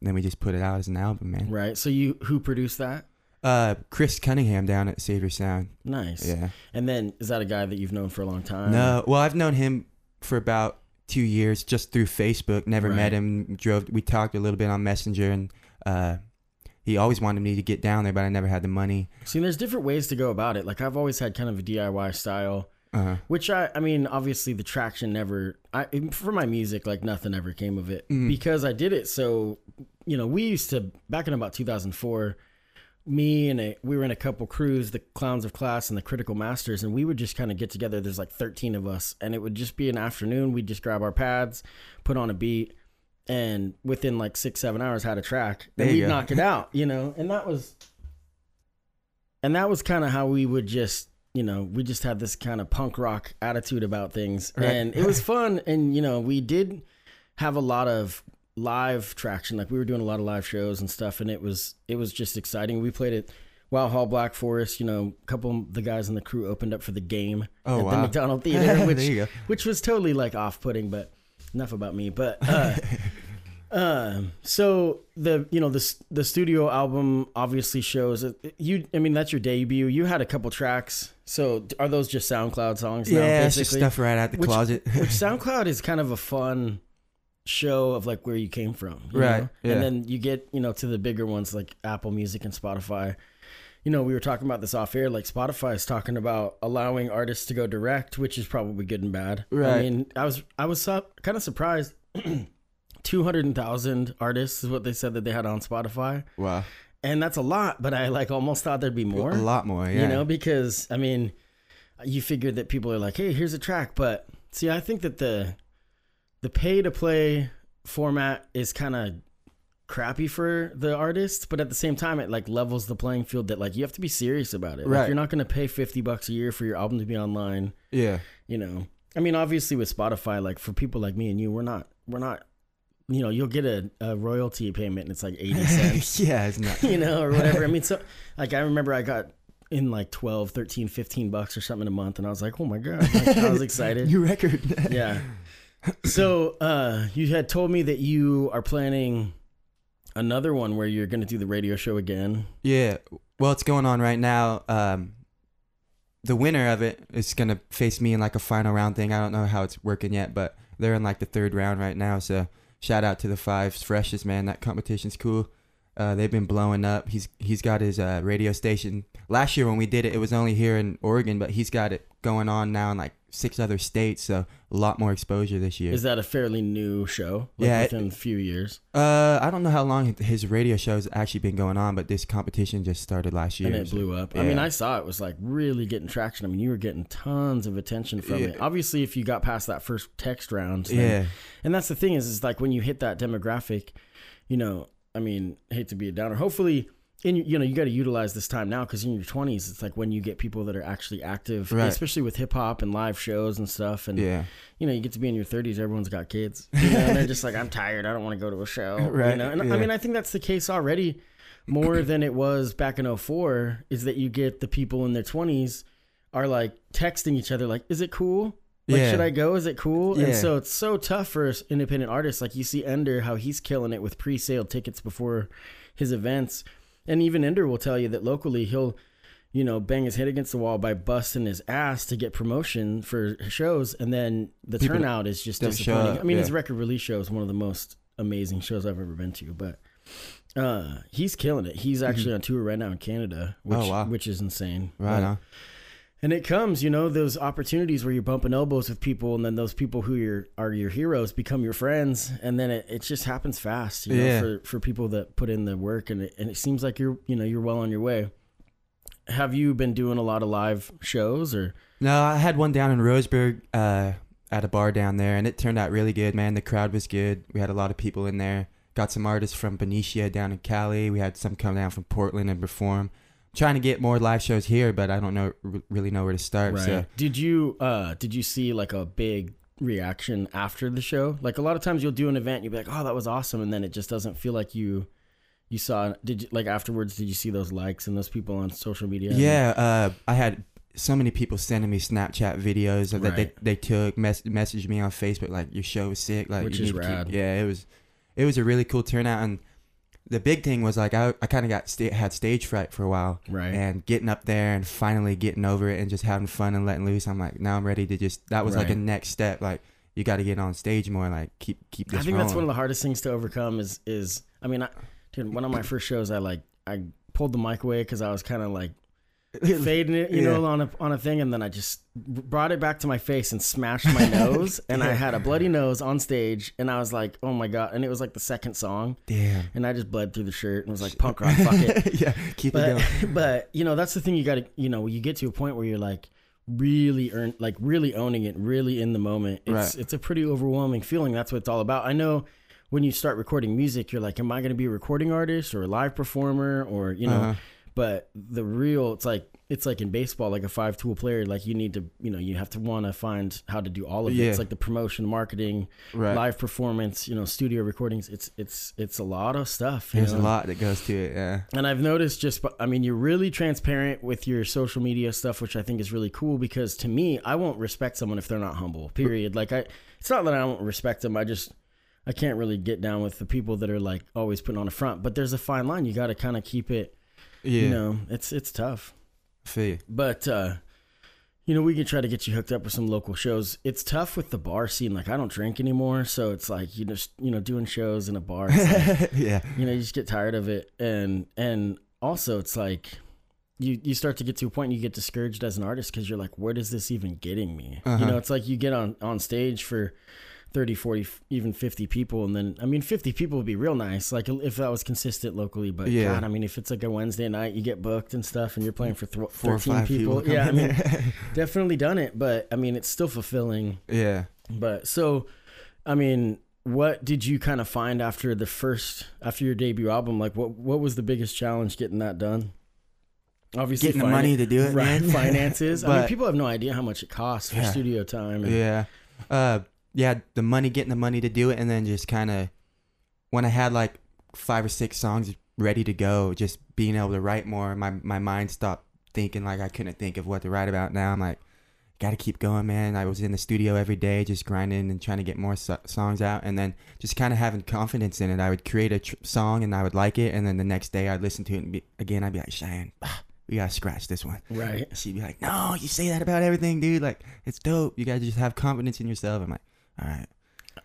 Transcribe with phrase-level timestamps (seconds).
[0.00, 1.50] then we just put it out as an album, man.
[1.50, 1.76] Right.
[1.76, 3.06] So you who produced that?
[3.42, 5.70] Uh, Chris Cunningham down at Savior Sound.
[5.84, 6.28] Nice.
[6.28, 6.50] Yeah.
[6.74, 8.70] And then is that a guy that you've known for a long time?
[8.72, 9.86] No, well, I've known him
[10.20, 12.66] for about two years just through Facebook.
[12.66, 12.96] Never Right.
[12.96, 13.56] met him.
[13.56, 13.88] Drove.
[13.90, 15.52] We talked a little bit on Messenger, and
[15.86, 16.16] uh,
[16.82, 19.08] he always wanted me to get down there, but I never had the money.
[19.24, 20.66] See, there's different ways to go about it.
[20.66, 24.52] Like I've always had kind of a DIY style, Uh, which I, I mean, obviously
[24.52, 28.28] the traction never, I for my music, like nothing ever came of it Mhm.
[28.28, 29.08] because I did it.
[29.08, 29.58] So,
[30.06, 32.36] you know, we used to back in about 2004.
[33.10, 36.02] Me and a, we were in a couple crews, the Clowns of Class and the
[36.02, 38.00] Critical Masters, and we would just kind of get together.
[38.00, 40.52] There's like 13 of us, and it would just be an afternoon.
[40.52, 41.62] We'd just grab our pads,
[42.04, 42.72] put on a beat,
[43.26, 45.68] and within like six, seven hours, had a track.
[45.76, 46.08] You we'd go.
[46.08, 47.12] knock it out, you know.
[47.16, 47.74] And that was,
[49.42, 52.36] and that was kind of how we would just, you know, we just had this
[52.36, 54.66] kind of punk rock attitude about things, Right.
[54.66, 55.60] and it was fun.
[55.66, 56.82] And you know, we did
[57.38, 58.22] have a lot of
[58.60, 59.56] live traction.
[59.56, 61.96] Like we were doing a lot of live shows and stuff, and it was it
[61.96, 62.80] was just exciting.
[62.82, 63.24] We played at
[63.70, 64.80] Wow Hall Black Forest.
[64.80, 67.46] You know, a couple of the guys in the crew opened up for the game
[67.66, 67.98] Oh, at the.
[68.02, 71.12] McDonald Theater, which which was totally like off putting, but
[71.54, 72.10] enough about me.
[72.10, 72.74] But uh,
[73.72, 78.86] um, so the you know the the studio album obviously shows it- you.
[78.92, 79.86] I mean that's your debut.
[79.86, 81.12] You had a couple tracks.
[81.24, 83.08] So are those just SoundCloud songs?
[83.10, 84.84] now, yeah, it's just stuff right out the Which- closet.
[84.86, 86.80] Which SoundCloud is kind of a fun
[87.50, 89.48] show of like where you came from, you Right, know?
[89.62, 89.72] yeah.
[89.74, 93.16] And then you get you know to the bigger ones like Apple Music and Spotify.
[93.84, 95.08] You know, we were talking about this off air.
[95.08, 99.10] Like Spotify is talking about allowing artists to go direct, which is probably good and
[99.10, 99.46] bad.
[99.50, 99.76] Right.
[99.78, 101.94] I mean, I was I was su- kind of surprised.
[103.02, 106.64] Two hundred thousand artists is what they said that they had on Spotify, wow,
[107.02, 107.80] and that's a lot.
[107.80, 109.86] But I like almost thought there'd be more a lot more.
[109.88, 111.32] Yeah, you know because i mean
[112.04, 115.16] you figured that people are like hey here's a track but see i think that
[115.16, 115.54] the
[116.42, 117.50] the pay to play
[117.84, 119.14] format is kind of
[119.86, 123.48] crappy for the artist, but at the same time, it like levels the playing field
[123.48, 124.86] that like you have to be serious about it.
[124.86, 125.06] Like, Right.
[125.08, 127.72] you're not going to pay 50 bucks a year for your album to be online,
[127.90, 128.18] Yeah.
[128.46, 128.86] you know.
[129.16, 132.20] I mean, obviously with Spotify, like for people like me and you, we're not, we're
[132.20, 132.44] not,
[133.08, 136.60] you know, you'll get a, a royalty payment and it's like 80 cents, yeah, it's
[136.60, 136.80] not.
[136.88, 137.64] you know, or whatever.
[137.64, 138.00] I mean, so
[138.38, 139.32] like I remember I got
[139.72, 142.64] in like 12, 13, 15 bucks or something a month and I was like, oh
[142.64, 144.06] my God, like, I was excited.
[144.06, 144.60] New record.
[144.92, 145.20] yeah.
[146.04, 149.32] So uh, you had told me that you are planning
[150.14, 152.46] another one where you're going to do the radio show again.
[152.62, 152.98] Yeah.
[153.38, 154.62] Well, it's going on right now.
[154.68, 155.14] Um,
[156.22, 159.12] the winner of it is gonna face me in like a final round thing.
[159.12, 161.96] I don't know how it's working yet, but they're in like the third round right
[161.96, 162.18] now.
[162.18, 164.46] So shout out to the fives freshest man.
[164.46, 165.48] That competition's cool.
[165.96, 167.08] Uh, they've been blowing up.
[167.08, 169.04] He's he's got his uh, radio station.
[169.28, 171.92] Last year when we did it, it was only here in Oregon, but he's got
[171.92, 174.22] it going on now in like six other states.
[174.22, 175.92] So a lot more exposure this year.
[175.92, 177.48] Is that a fairly new show?
[177.58, 180.76] Like Yeah, it- within a few years, uh, I don't know how long his radio
[180.76, 183.68] show's actually been going on, but this competition just started last year.
[183.72, 184.36] and it so- blew up.
[184.36, 184.58] I mean.
[184.58, 186.44] I saw it was like really getting traction.
[186.46, 188.46] I mean, you were getting tons of attention from Yeah.
[188.48, 188.60] it.
[188.60, 191.26] Obviously, if you got past that first text round, Yeah.
[191.64, 193.88] And that's the thing is, is like when you hit that demographic,
[194.48, 196.36] you know, I mean, hate to be a downer.
[196.36, 196.88] Hopefully,
[197.22, 199.82] in you know, you got to utilize this time now because in your twenties, it's
[199.82, 201.86] like when you get people that are actually active, Right.
[201.88, 204.08] especially with hip hop and live shows and stuff.
[204.08, 204.44] And Yeah.
[204.78, 207.16] you know, you get to be in your thirties, everyone's got kids, you know, and
[207.16, 209.36] they're just like, I'm tired, I don't want to go to a show, right You
[209.36, 209.50] know?
[209.50, 211.20] And I mean, I think that's the case already.
[211.66, 215.22] More than it was back in 04 is that you get the people in their
[215.22, 215.84] 20s
[216.32, 218.56] are like texting each other like is it cool
[218.88, 219.10] like, Yeah.
[219.10, 219.54] should I go?
[219.56, 220.18] Is it cool?
[220.18, 222.40] And so it's so tough for independent artists.
[222.42, 225.48] Like you see Ender, how he's killing it with pre-sale tickets before
[225.94, 226.64] his events,
[227.06, 228.96] and even Ender will tell you that locally he'll,
[229.52, 233.02] you know, bang his head against the wall by busting his ass to get promotion
[233.02, 236.12] for shows, and then the People turnout is just disappointing.
[236.16, 239.00] up, I mean, his record release show is one of the most amazing shows I've
[239.00, 239.80] ever been to, but.
[240.56, 241.76] Uh, he's killing it.
[241.76, 243.88] He's actually on tour right now in Canada, which Mm-hmm.
[243.88, 244.04] Oh, wow.
[244.06, 244.90] which is insane.
[244.98, 245.38] Right But- on.
[246.22, 249.54] And it comes, you know, those opportunities where you're bumping elbows with people, and then
[249.54, 253.24] those people who you're, are your heroes become your friends, and then it, it just
[253.24, 254.40] happens fast, you know, Yeah.
[254.40, 257.18] for, for people that put in the work, and it, and it seems like you're,
[257.26, 258.30] you know, you're well on your way.
[259.28, 262.90] Have you been doing a lot of live shows, or No, I had one down
[262.90, 264.12] in Roseburg uh,
[264.50, 266.54] at a bar down there, and it turned out really good, man.
[266.54, 267.44] The crowd was good.
[267.54, 268.68] We had a lot of people in there.
[268.94, 271.10] Got some artists from Benicia down in Cali.
[271.10, 273.10] We had some come down from Portland and perform.
[273.54, 275.52] Trying to get more live shows here, but I don't know
[275.88, 276.78] really know where to start.
[276.78, 281.38] So Did you uh did you see like a big reaction after the show?
[281.40, 283.26] Like a lot of times you'll do an event, you'll be like, "Oh, that was
[283.26, 285.06] awesome," and then it just doesn't feel like you
[285.68, 286.14] you saw.
[286.24, 287.16] Did you like afterwards?
[287.16, 289.32] Did you see those likes and those people on social media?
[289.32, 290.64] yeah, uh, I had
[290.94, 293.56] so many people sending me Snapchat videos of that Right.
[293.64, 296.78] they, they took mess messaged me on Facebook like your show was sick like Which
[296.78, 297.28] you is to keep-" rad.
[297.30, 297.86] yeah it was
[298.36, 299.60] it was a really cool turnout and
[300.30, 303.02] the big thing was like I, I kind of got sta- had stage fright for
[303.02, 303.74] a while Right.
[303.74, 307.04] and getting up there and finally getting over it and just having fun and letting
[307.04, 309.82] loose I'm like now I'm ready to just that was like a next step like
[310.14, 312.64] you got to get on stage more like keep keep this I think that's one
[312.64, 313.78] of the hardest things to overcome.
[313.80, 314.88] Is is I mean, I,
[315.32, 318.30] dude, one of my first shows, I like I pulled the mic away because I
[318.32, 318.90] was kind of like
[319.64, 322.78] fading it, you know, on a on a thing, and then I just brought it
[322.78, 326.20] back to my face and smashed my nose, and I had a bloody nose on
[326.20, 329.16] stage, and I was like, oh my god, and it was like the second song,
[329.26, 332.14] damn and I just bled through the shirt and was like, punk rock, fuck it.
[332.20, 334.88] yeah keep it But going but you know that's the thing you got to you
[334.88, 336.30] know you get to a point where you're like
[336.68, 339.62] really earn like really owning it, really in the moment.
[339.66, 339.94] It's Right.
[339.96, 341.32] it's a pretty overwhelming feeling.
[341.32, 342.06] That's what it's all about.
[342.06, 342.44] I know
[342.90, 345.74] when you start recording music, you're like, am I going to be a recording artist
[345.74, 347.40] or a live performer or you know?
[347.40, 347.54] Uh-huh.
[347.94, 351.46] But the real, it's like it's like in baseball, like a five tool player.
[351.46, 354.06] Like you need to, you know, you have to want to find how to do
[354.06, 354.36] all of it.
[354.36, 354.50] Yeah.
[354.50, 358.28] It's like the promotion, marketing, right live performance, you know, studio recordings.
[358.28, 360.12] It's it's it's a lot of stuff.
[360.12, 363.14] there's a lot that goes to it yeah And I've noticed just, I mean, you're
[363.14, 367.08] really transparent with your social media stuff, which I think is really cool because to
[367.08, 369.54] me, I won't respect someone if they're not humble, period.
[369.54, 369.84] Like, I,
[370.18, 371.36] it's not that I don't respect them.
[371.36, 371.72] I just,
[372.26, 374.90] I can't really get down with the people that are like always putting on a
[374.90, 376.04] front, but there's a fine line.
[376.04, 377.16] You got to kind of keep it,
[377.62, 379.14] yeah you know, it's, it's tough.
[380.08, 380.74] But, uh,
[381.66, 383.78] you know, we can try to get you hooked up with some local shows.
[383.84, 385.14] It's tough with the bar scene.
[385.14, 386.24] Like, I don't drink anymore.
[386.24, 388.68] So it's like, you just, you know, doing shows in a bar.
[388.68, 393.18] Like, yeah you know you just get tired of it and and also it's like
[393.78, 396.12] you you start to get to a point and you get discouraged as an artist
[396.12, 398.26] because you're like where does this even getting me you Uh-huh.
[398.26, 400.12] know it's like you get on on stage for
[400.72, 404.30] 30 40 even 50 people and then i mean 50 people would be real nice
[404.30, 406.34] like if that was consistent locally but Yeah.
[406.34, 408.84] god i mean if it's like a wednesday night you get booked and stuff and
[408.84, 410.94] you're playing for th- 13 four or five people, people, yeah i mean
[411.54, 415.46] definitely done it but i mean it's still fulfilling yeah but so,
[416.06, 420.38] I mean, what did you kind of find after the first after your debut album?
[420.38, 422.72] Like, what what was the biggest challenge getting that done?
[423.76, 425.20] Obviously, Getting the money to do it, right?
[425.40, 426.04] Finances.
[426.04, 427.90] I mean, people have no idea how much it costs for Yeah.
[427.90, 428.62] studio time.
[428.62, 429.04] And, Yeah.
[429.50, 429.80] Uh,
[430.14, 432.68] yeah, the money, getting the money to do it, and then just kind of
[433.50, 434.14] when I had like
[434.54, 438.38] five or six songs ready to go, just being able to write more, my my
[438.38, 441.12] mind stopped thinking like I couldn't think of what to write about.
[441.12, 441.58] Now I'm like,
[442.18, 443.16] got to keep going, man.
[443.16, 445.98] I was in the studio every day, just grinding and trying to get more so-
[446.06, 448.60] songs out, and then just kind of having confidence in it.
[448.60, 451.12] I would create a tr- song and I would like it, and then the next
[451.12, 452.44] day I'd listen to it and be, again.
[452.44, 454.60] I'd be like, Cheyenne, ah, we gotta scratch this one.
[454.68, 455.06] Right.
[455.16, 457.22] She'd be like, "No, you say that about everything, dude.
[457.22, 458.18] Like, it's dope.
[458.18, 459.80] You gotta just have confidence in yourself." I'm like,
[460.20, 460.46] "All right,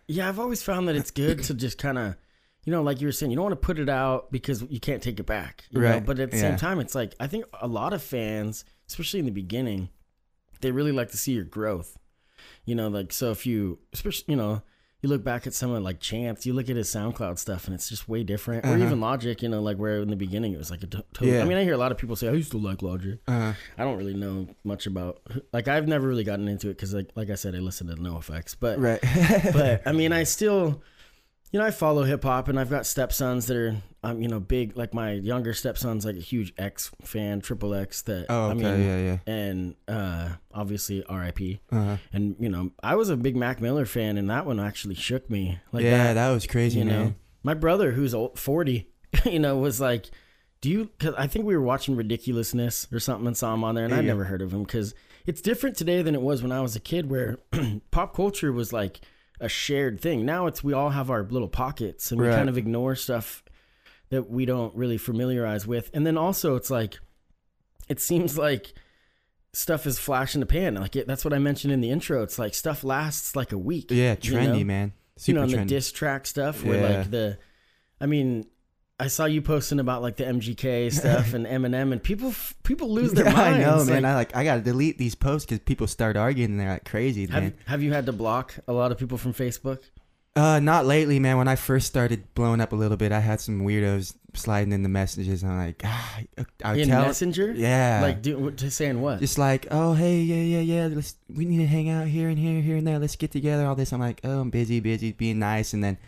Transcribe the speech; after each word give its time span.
Yeah, 0.08 0.28
I've 0.28 0.38
always 0.38 0.62
found 0.62 0.88
that 0.88 0.96
it's 0.96 1.10
good 1.10 1.42
to 1.44 1.54
just 1.54 1.78
kind 1.78 1.98
of, 1.98 2.16
you 2.64 2.72
know, 2.72 2.82
like 2.82 3.00
you 3.00 3.06
were 3.06 3.12
saying, 3.12 3.30
you 3.30 3.36
don't 3.36 3.44
want 3.44 3.60
to 3.60 3.66
put 3.66 3.78
it 3.78 3.88
out 3.88 4.30
because 4.30 4.62
you 4.62 4.80
can't 4.80 5.02
take 5.02 5.18
it 5.18 5.26
back. 5.26 5.64
You 5.70 5.80
Know? 5.80 5.90
Right, 5.90 6.04
But 6.04 6.18
at 6.20 6.30
the 6.30 6.36
yeah. 6.36 6.50
same 6.50 6.56
time, 6.56 6.80
it's 6.80 6.94
like, 6.94 7.14
I 7.18 7.26
think 7.26 7.44
a 7.60 7.66
lot 7.66 7.92
of 7.92 8.02
fans, 8.02 8.64
especially 8.88 9.20
in 9.20 9.26
the 9.26 9.32
beginning, 9.32 9.88
they 10.60 10.70
really 10.70 10.92
like 10.92 11.10
to 11.10 11.16
see 11.16 11.32
your 11.32 11.44
growth. 11.44 11.96
You 12.64 12.74
know, 12.74 12.88
like, 12.88 13.12
so 13.12 13.30
if 13.30 13.46
you, 13.46 13.78
especially, 13.92 14.24
you 14.28 14.36
know, 14.36 14.62
you 15.02 15.08
look 15.10 15.22
back 15.22 15.46
at 15.46 15.52
someone 15.52 15.84
like 15.84 16.00
Chance, 16.00 16.46
you 16.46 16.54
look 16.54 16.70
at 16.70 16.76
his 16.76 16.88
SoundCloud 16.88 17.38
stuff 17.38 17.66
and 17.66 17.74
it's 17.74 17.88
just 17.88 18.08
way 18.08 18.22
different. 18.24 18.64
Or 18.64 18.70
Uh-huh. 18.70 18.84
even 18.84 19.00
Logic, 19.00 19.40
you 19.42 19.48
know, 19.48 19.60
like 19.62 19.76
where 19.76 20.00
in 20.00 20.08
the 20.08 20.16
beginning 20.16 20.52
it 20.54 20.58
was 20.58 20.70
like 20.70 20.82
a 20.82 20.86
total. 20.86 21.26
Yeah. 21.26 21.42
I 21.42 21.44
mean, 21.44 21.58
I 21.58 21.64
hear 21.64 21.74
a 21.74 21.78
lot 21.78 21.92
of 21.92 21.98
people 21.98 22.16
say, 22.16 22.28
I 22.28 22.32
used 22.32 22.50
to 22.52 22.58
like 22.58 22.80
Logic. 22.82 23.18
uh, 23.28 23.52
I 23.76 23.84
don't 23.84 23.98
really 23.98 24.14
know 24.14 24.48
much 24.64 24.86
about, 24.86 25.20
like, 25.52 25.68
I've 25.68 25.86
never 25.86 26.08
really 26.08 26.24
gotten 26.24 26.48
into 26.48 26.68
it 26.70 26.74
because, 26.76 26.94
like, 26.94 27.10
like 27.14 27.28
I 27.30 27.34
said, 27.34 27.54
I 27.54 27.58
listen 27.58 27.88
to 27.88 27.94
NOFX. 27.96 28.56
But, 28.58 28.78
right." 28.78 29.00
but 29.52 29.82
I 29.86 29.92
mean, 29.92 30.12
I 30.12 30.22
still, 30.24 30.82
you 31.52 31.60
know, 31.60 31.66
I 31.66 31.70
follow 31.70 32.02
hip 32.02 32.22
hop, 32.24 32.48
and 32.48 32.58
I've 32.58 32.70
got 32.70 32.86
stepsons 32.86 33.46
that 33.46 33.56
are, 33.56 33.76
um, 34.02 34.20
you 34.20 34.28
know, 34.28 34.40
big. 34.40 34.76
Like 34.76 34.92
my 34.92 35.12
younger 35.12 35.54
stepson's 35.54 36.04
like 36.04 36.16
a 36.16 36.20
huge 36.20 36.52
X 36.58 36.90
fan, 37.02 37.40
Triple 37.40 37.74
X. 37.74 38.02
That 38.02 38.26
oh, 38.28 38.48
I 38.48 38.50
okay, 38.52 38.62
mean, 38.62 38.80
yeah, 38.82 38.98
yeah. 38.98 39.18
and 39.26 39.74
uh, 39.88 40.30
obviously 40.52 41.04
R.I.P. 41.04 41.60
Uh-huh. 41.70 41.96
And 42.12 42.36
you 42.38 42.48
know, 42.48 42.72
I 42.82 42.96
was 42.96 43.08
a 43.10 43.16
big 43.16 43.36
Mac 43.36 43.60
Miller 43.60 43.86
fan, 43.86 44.18
and 44.18 44.28
that 44.30 44.44
one 44.44 44.58
actually 44.60 44.96
shook 44.96 45.30
me. 45.30 45.58
Like 45.72 45.84
yeah, 45.84 46.04
that, 46.04 46.14
that, 46.14 46.30
was 46.32 46.46
crazy, 46.46 46.78
you 46.80 46.84
know, 46.84 47.14
my 47.42 47.54
brother 47.54 47.92
who's 47.92 48.14
old, 48.14 48.38
forty, 48.38 48.90
you 49.24 49.38
know, 49.38 49.56
was 49.56 49.80
like. 49.80 50.06
Do 50.62 50.70
you? 50.70 50.86
Because 50.98 51.14
I 51.16 51.26
think 51.26 51.44
we 51.44 51.54
were 51.54 51.62
watching 51.62 51.96
Ridiculousness 51.96 52.88
or 52.90 52.98
something 52.98 53.26
and 53.26 53.36
saw 53.36 53.52
him 53.52 53.62
on 53.62 53.74
there, 53.74 53.84
and 53.84 53.92
I 53.92 53.98
Yeah. 53.98 54.06
never 54.06 54.24
heard 54.24 54.40
of 54.40 54.52
him 54.54 54.62
because 54.62 54.94
it's 55.26 55.42
different 55.42 55.76
today 55.76 56.00
than 56.00 56.14
it 56.14 56.22
was 56.22 56.42
when 56.42 56.50
I 56.50 56.62
was 56.62 56.74
a 56.74 56.80
kid, 56.80 57.10
where 57.10 57.38
pop 57.90 58.16
culture 58.16 58.50
was 58.52 58.72
like 58.72 59.00
a 59.40 59.48
shared 59.48 60.00
thing. 60.00 60.24
Now 60.24 60.46
it's 60.46 60.62
we 60.64 60.72
all 60.72 60.90
have 60.90 61.10
our 61.10 61.22
little 61.24 61.48
pockets, 61.48 62.10
and 62.10 62.20
we 62.20 62.28
Right. 62.28 62.36
kind 62.36 62.48
of 62.48 62.56
ignore 62.58 62.94
stuff 62.96 63.42
that 64.10 64.30
we 64.30 64.44
don't 64.46 64.74
really 64.76 64.98
familiarize 64.98 65.66
with. 65.66 65.90
And 65.92 66.06
then 66.06 66.16
also, 66.16 66.54
it's 66.56 66.70
like 66.70 66.98
it 67.88 68.00
seems 68.00 68.36
like 68.38 68.72
stuff 69.52 69.86
is 69.86 69.98
flash 69.98 70.34
in 70.34 70.40
the 70.40 70.46
pan. 70.46 70.74
Like 70.74 70.96
it, 70.96 71.06
that's 71.06 71.24
what 71.24 71.32
I 71.34 71.38
mentioned 71.38 71.72
in 71.72 71.80
the 71.80 71.90
intro. 71.90 72.22
It's 72.22 72.38
like 72.38 72.54
stuff 72.54 72.84
lasts 72.84 73.34
like 73.36 73.52
a 73.52 73.58
week. 73.58 73.90
Yeah, 73.90 74.16
you 74.20 74.32
trendy, 74.32 74.58
know? 74.60 74.64
man. 74.64 74.92
you 75.24 75.34
know, 75.34 75.42
on 75.42 75.48
the 75.48 75.56
trendy. 75.58 75.68
diss 75.68 75.92
track 75.92 76.26
stuff 76.26 76.62
where 76.64 76.80
Yeah. 76.80 76.98
like 76.98 77.10
the, 77.10 77.38
I 78.00 78.06
mean, 78.06 78.46
I 78.98 79.08
saw 79.08 79.26
you 79.26 79.42
posting 79.42 79.78
about 79.78 80.00
like 80.00 80.16
the 80.16 80.24
MGK 80.24 80.90
stuff 80.92 81.34
and 81.34 81.44
Eminem, 81.46 81.92
and 81.92 82.02
people 82.02 82.34
people 82.62 82.88
lose 82.90 83.12
their 83.12 83.24
Yeah, 83.26 83.32
minds. 83.32 83.58
I 83.58 83.70
know, 83.70 83.76
Like, 83.78 83.88
man. 83.88 84.04
I 84.06 84.14
like. 84.14 84.34
I 84.36 84.42
gotta 84.44 84.62
delete 84.62 84.96
these 84.96 85.14
posts 85.14 85.44
because 85.46 85.58
people 85.64 85.86
start 85.86 86.16
arguing 86.16 86.52
and 86.52 86.60
they're 86.60 86.70
like 86.70 86.84
crazy, 86.86 87.26
have 87.26 87.42
man. 87.42 87.54
have 87.66 87.82
you 87.82 87.92
had 87.92 88.06
to 88.06 88.12
block 88.12 88.54
a 88.66 88.72
lot 88.72 88.92
of 88.92 88.98
people 88.98 89.18
from 89.18 89.34
Facebook? 89.34 89.80
Uh, 90.34 90.60
not 90.60 90.84
lately, 90.86 91.18
man. 91.18 91.38
When 91.38 91.48
I 91.48 91.56
first 91.56 91.86
started 91.86 92.22
blowing 92.34 92.60
up 92.60 92.72
a 92.72 92.76
little 92.76 92.96
bit, 92.98 93.10
I 93.10 93.20
had 93.20 93.40
some 93.40 93.62
weirdos 93.62 94.14
sliding 94.34 94.70
in 94.72 94.82
the 94.82 94.88
messages. 94.90 95.42
And 95.42 95.50
I'm 95.52 95.58
like, 95.58 95.80
ah, 95.82 96.18
I 96.62 96.72
would 96.72 96.80
in 96.80 96.88
tell, 96.88 97.02
Messenger? 97.06 97.52
yeah, 97.56 98.00
Like, 98.02 98.20
do, 98.20 98.36
what- 98.38 98.56
just 98.56 98.76
saying 98.76 99.00
what? 99.00 99.18
just 99.20 99.38
like, 99.38 99.66
oh, 99.70 99.94
hey, 99.94 100.18
yeah, 100.20 100.58
yeah, 100.58 100.60
yeah. 100.60 100.88
Let's 100.94 101.14
we 101.34 101.46
need 101.46 101.58
to 101.58 101.66
hang 101.66 101.88
out 101.88 102.06
here 102.06 102.28
and 102.28 102.38
here, 102.38 102.60
here 102.60 102.76
and 102.76 102.86
there. 102.86 102.98
Let's 102.98 103.16
get 103.16 103.30
together. 103.30 103.66
All 103.66 103.74
this. 103.76 103.94
I'm 103.94 104.00
like, 104.00 104.20
oh, 104.24 104.40
I'm 104.40 104.50
busy, 104.50 104.80
busy, 104.80 105.12
being 105.12 105.38
nice, 105.38 105.72
and 105.74 105.82
then. 105.84 105.98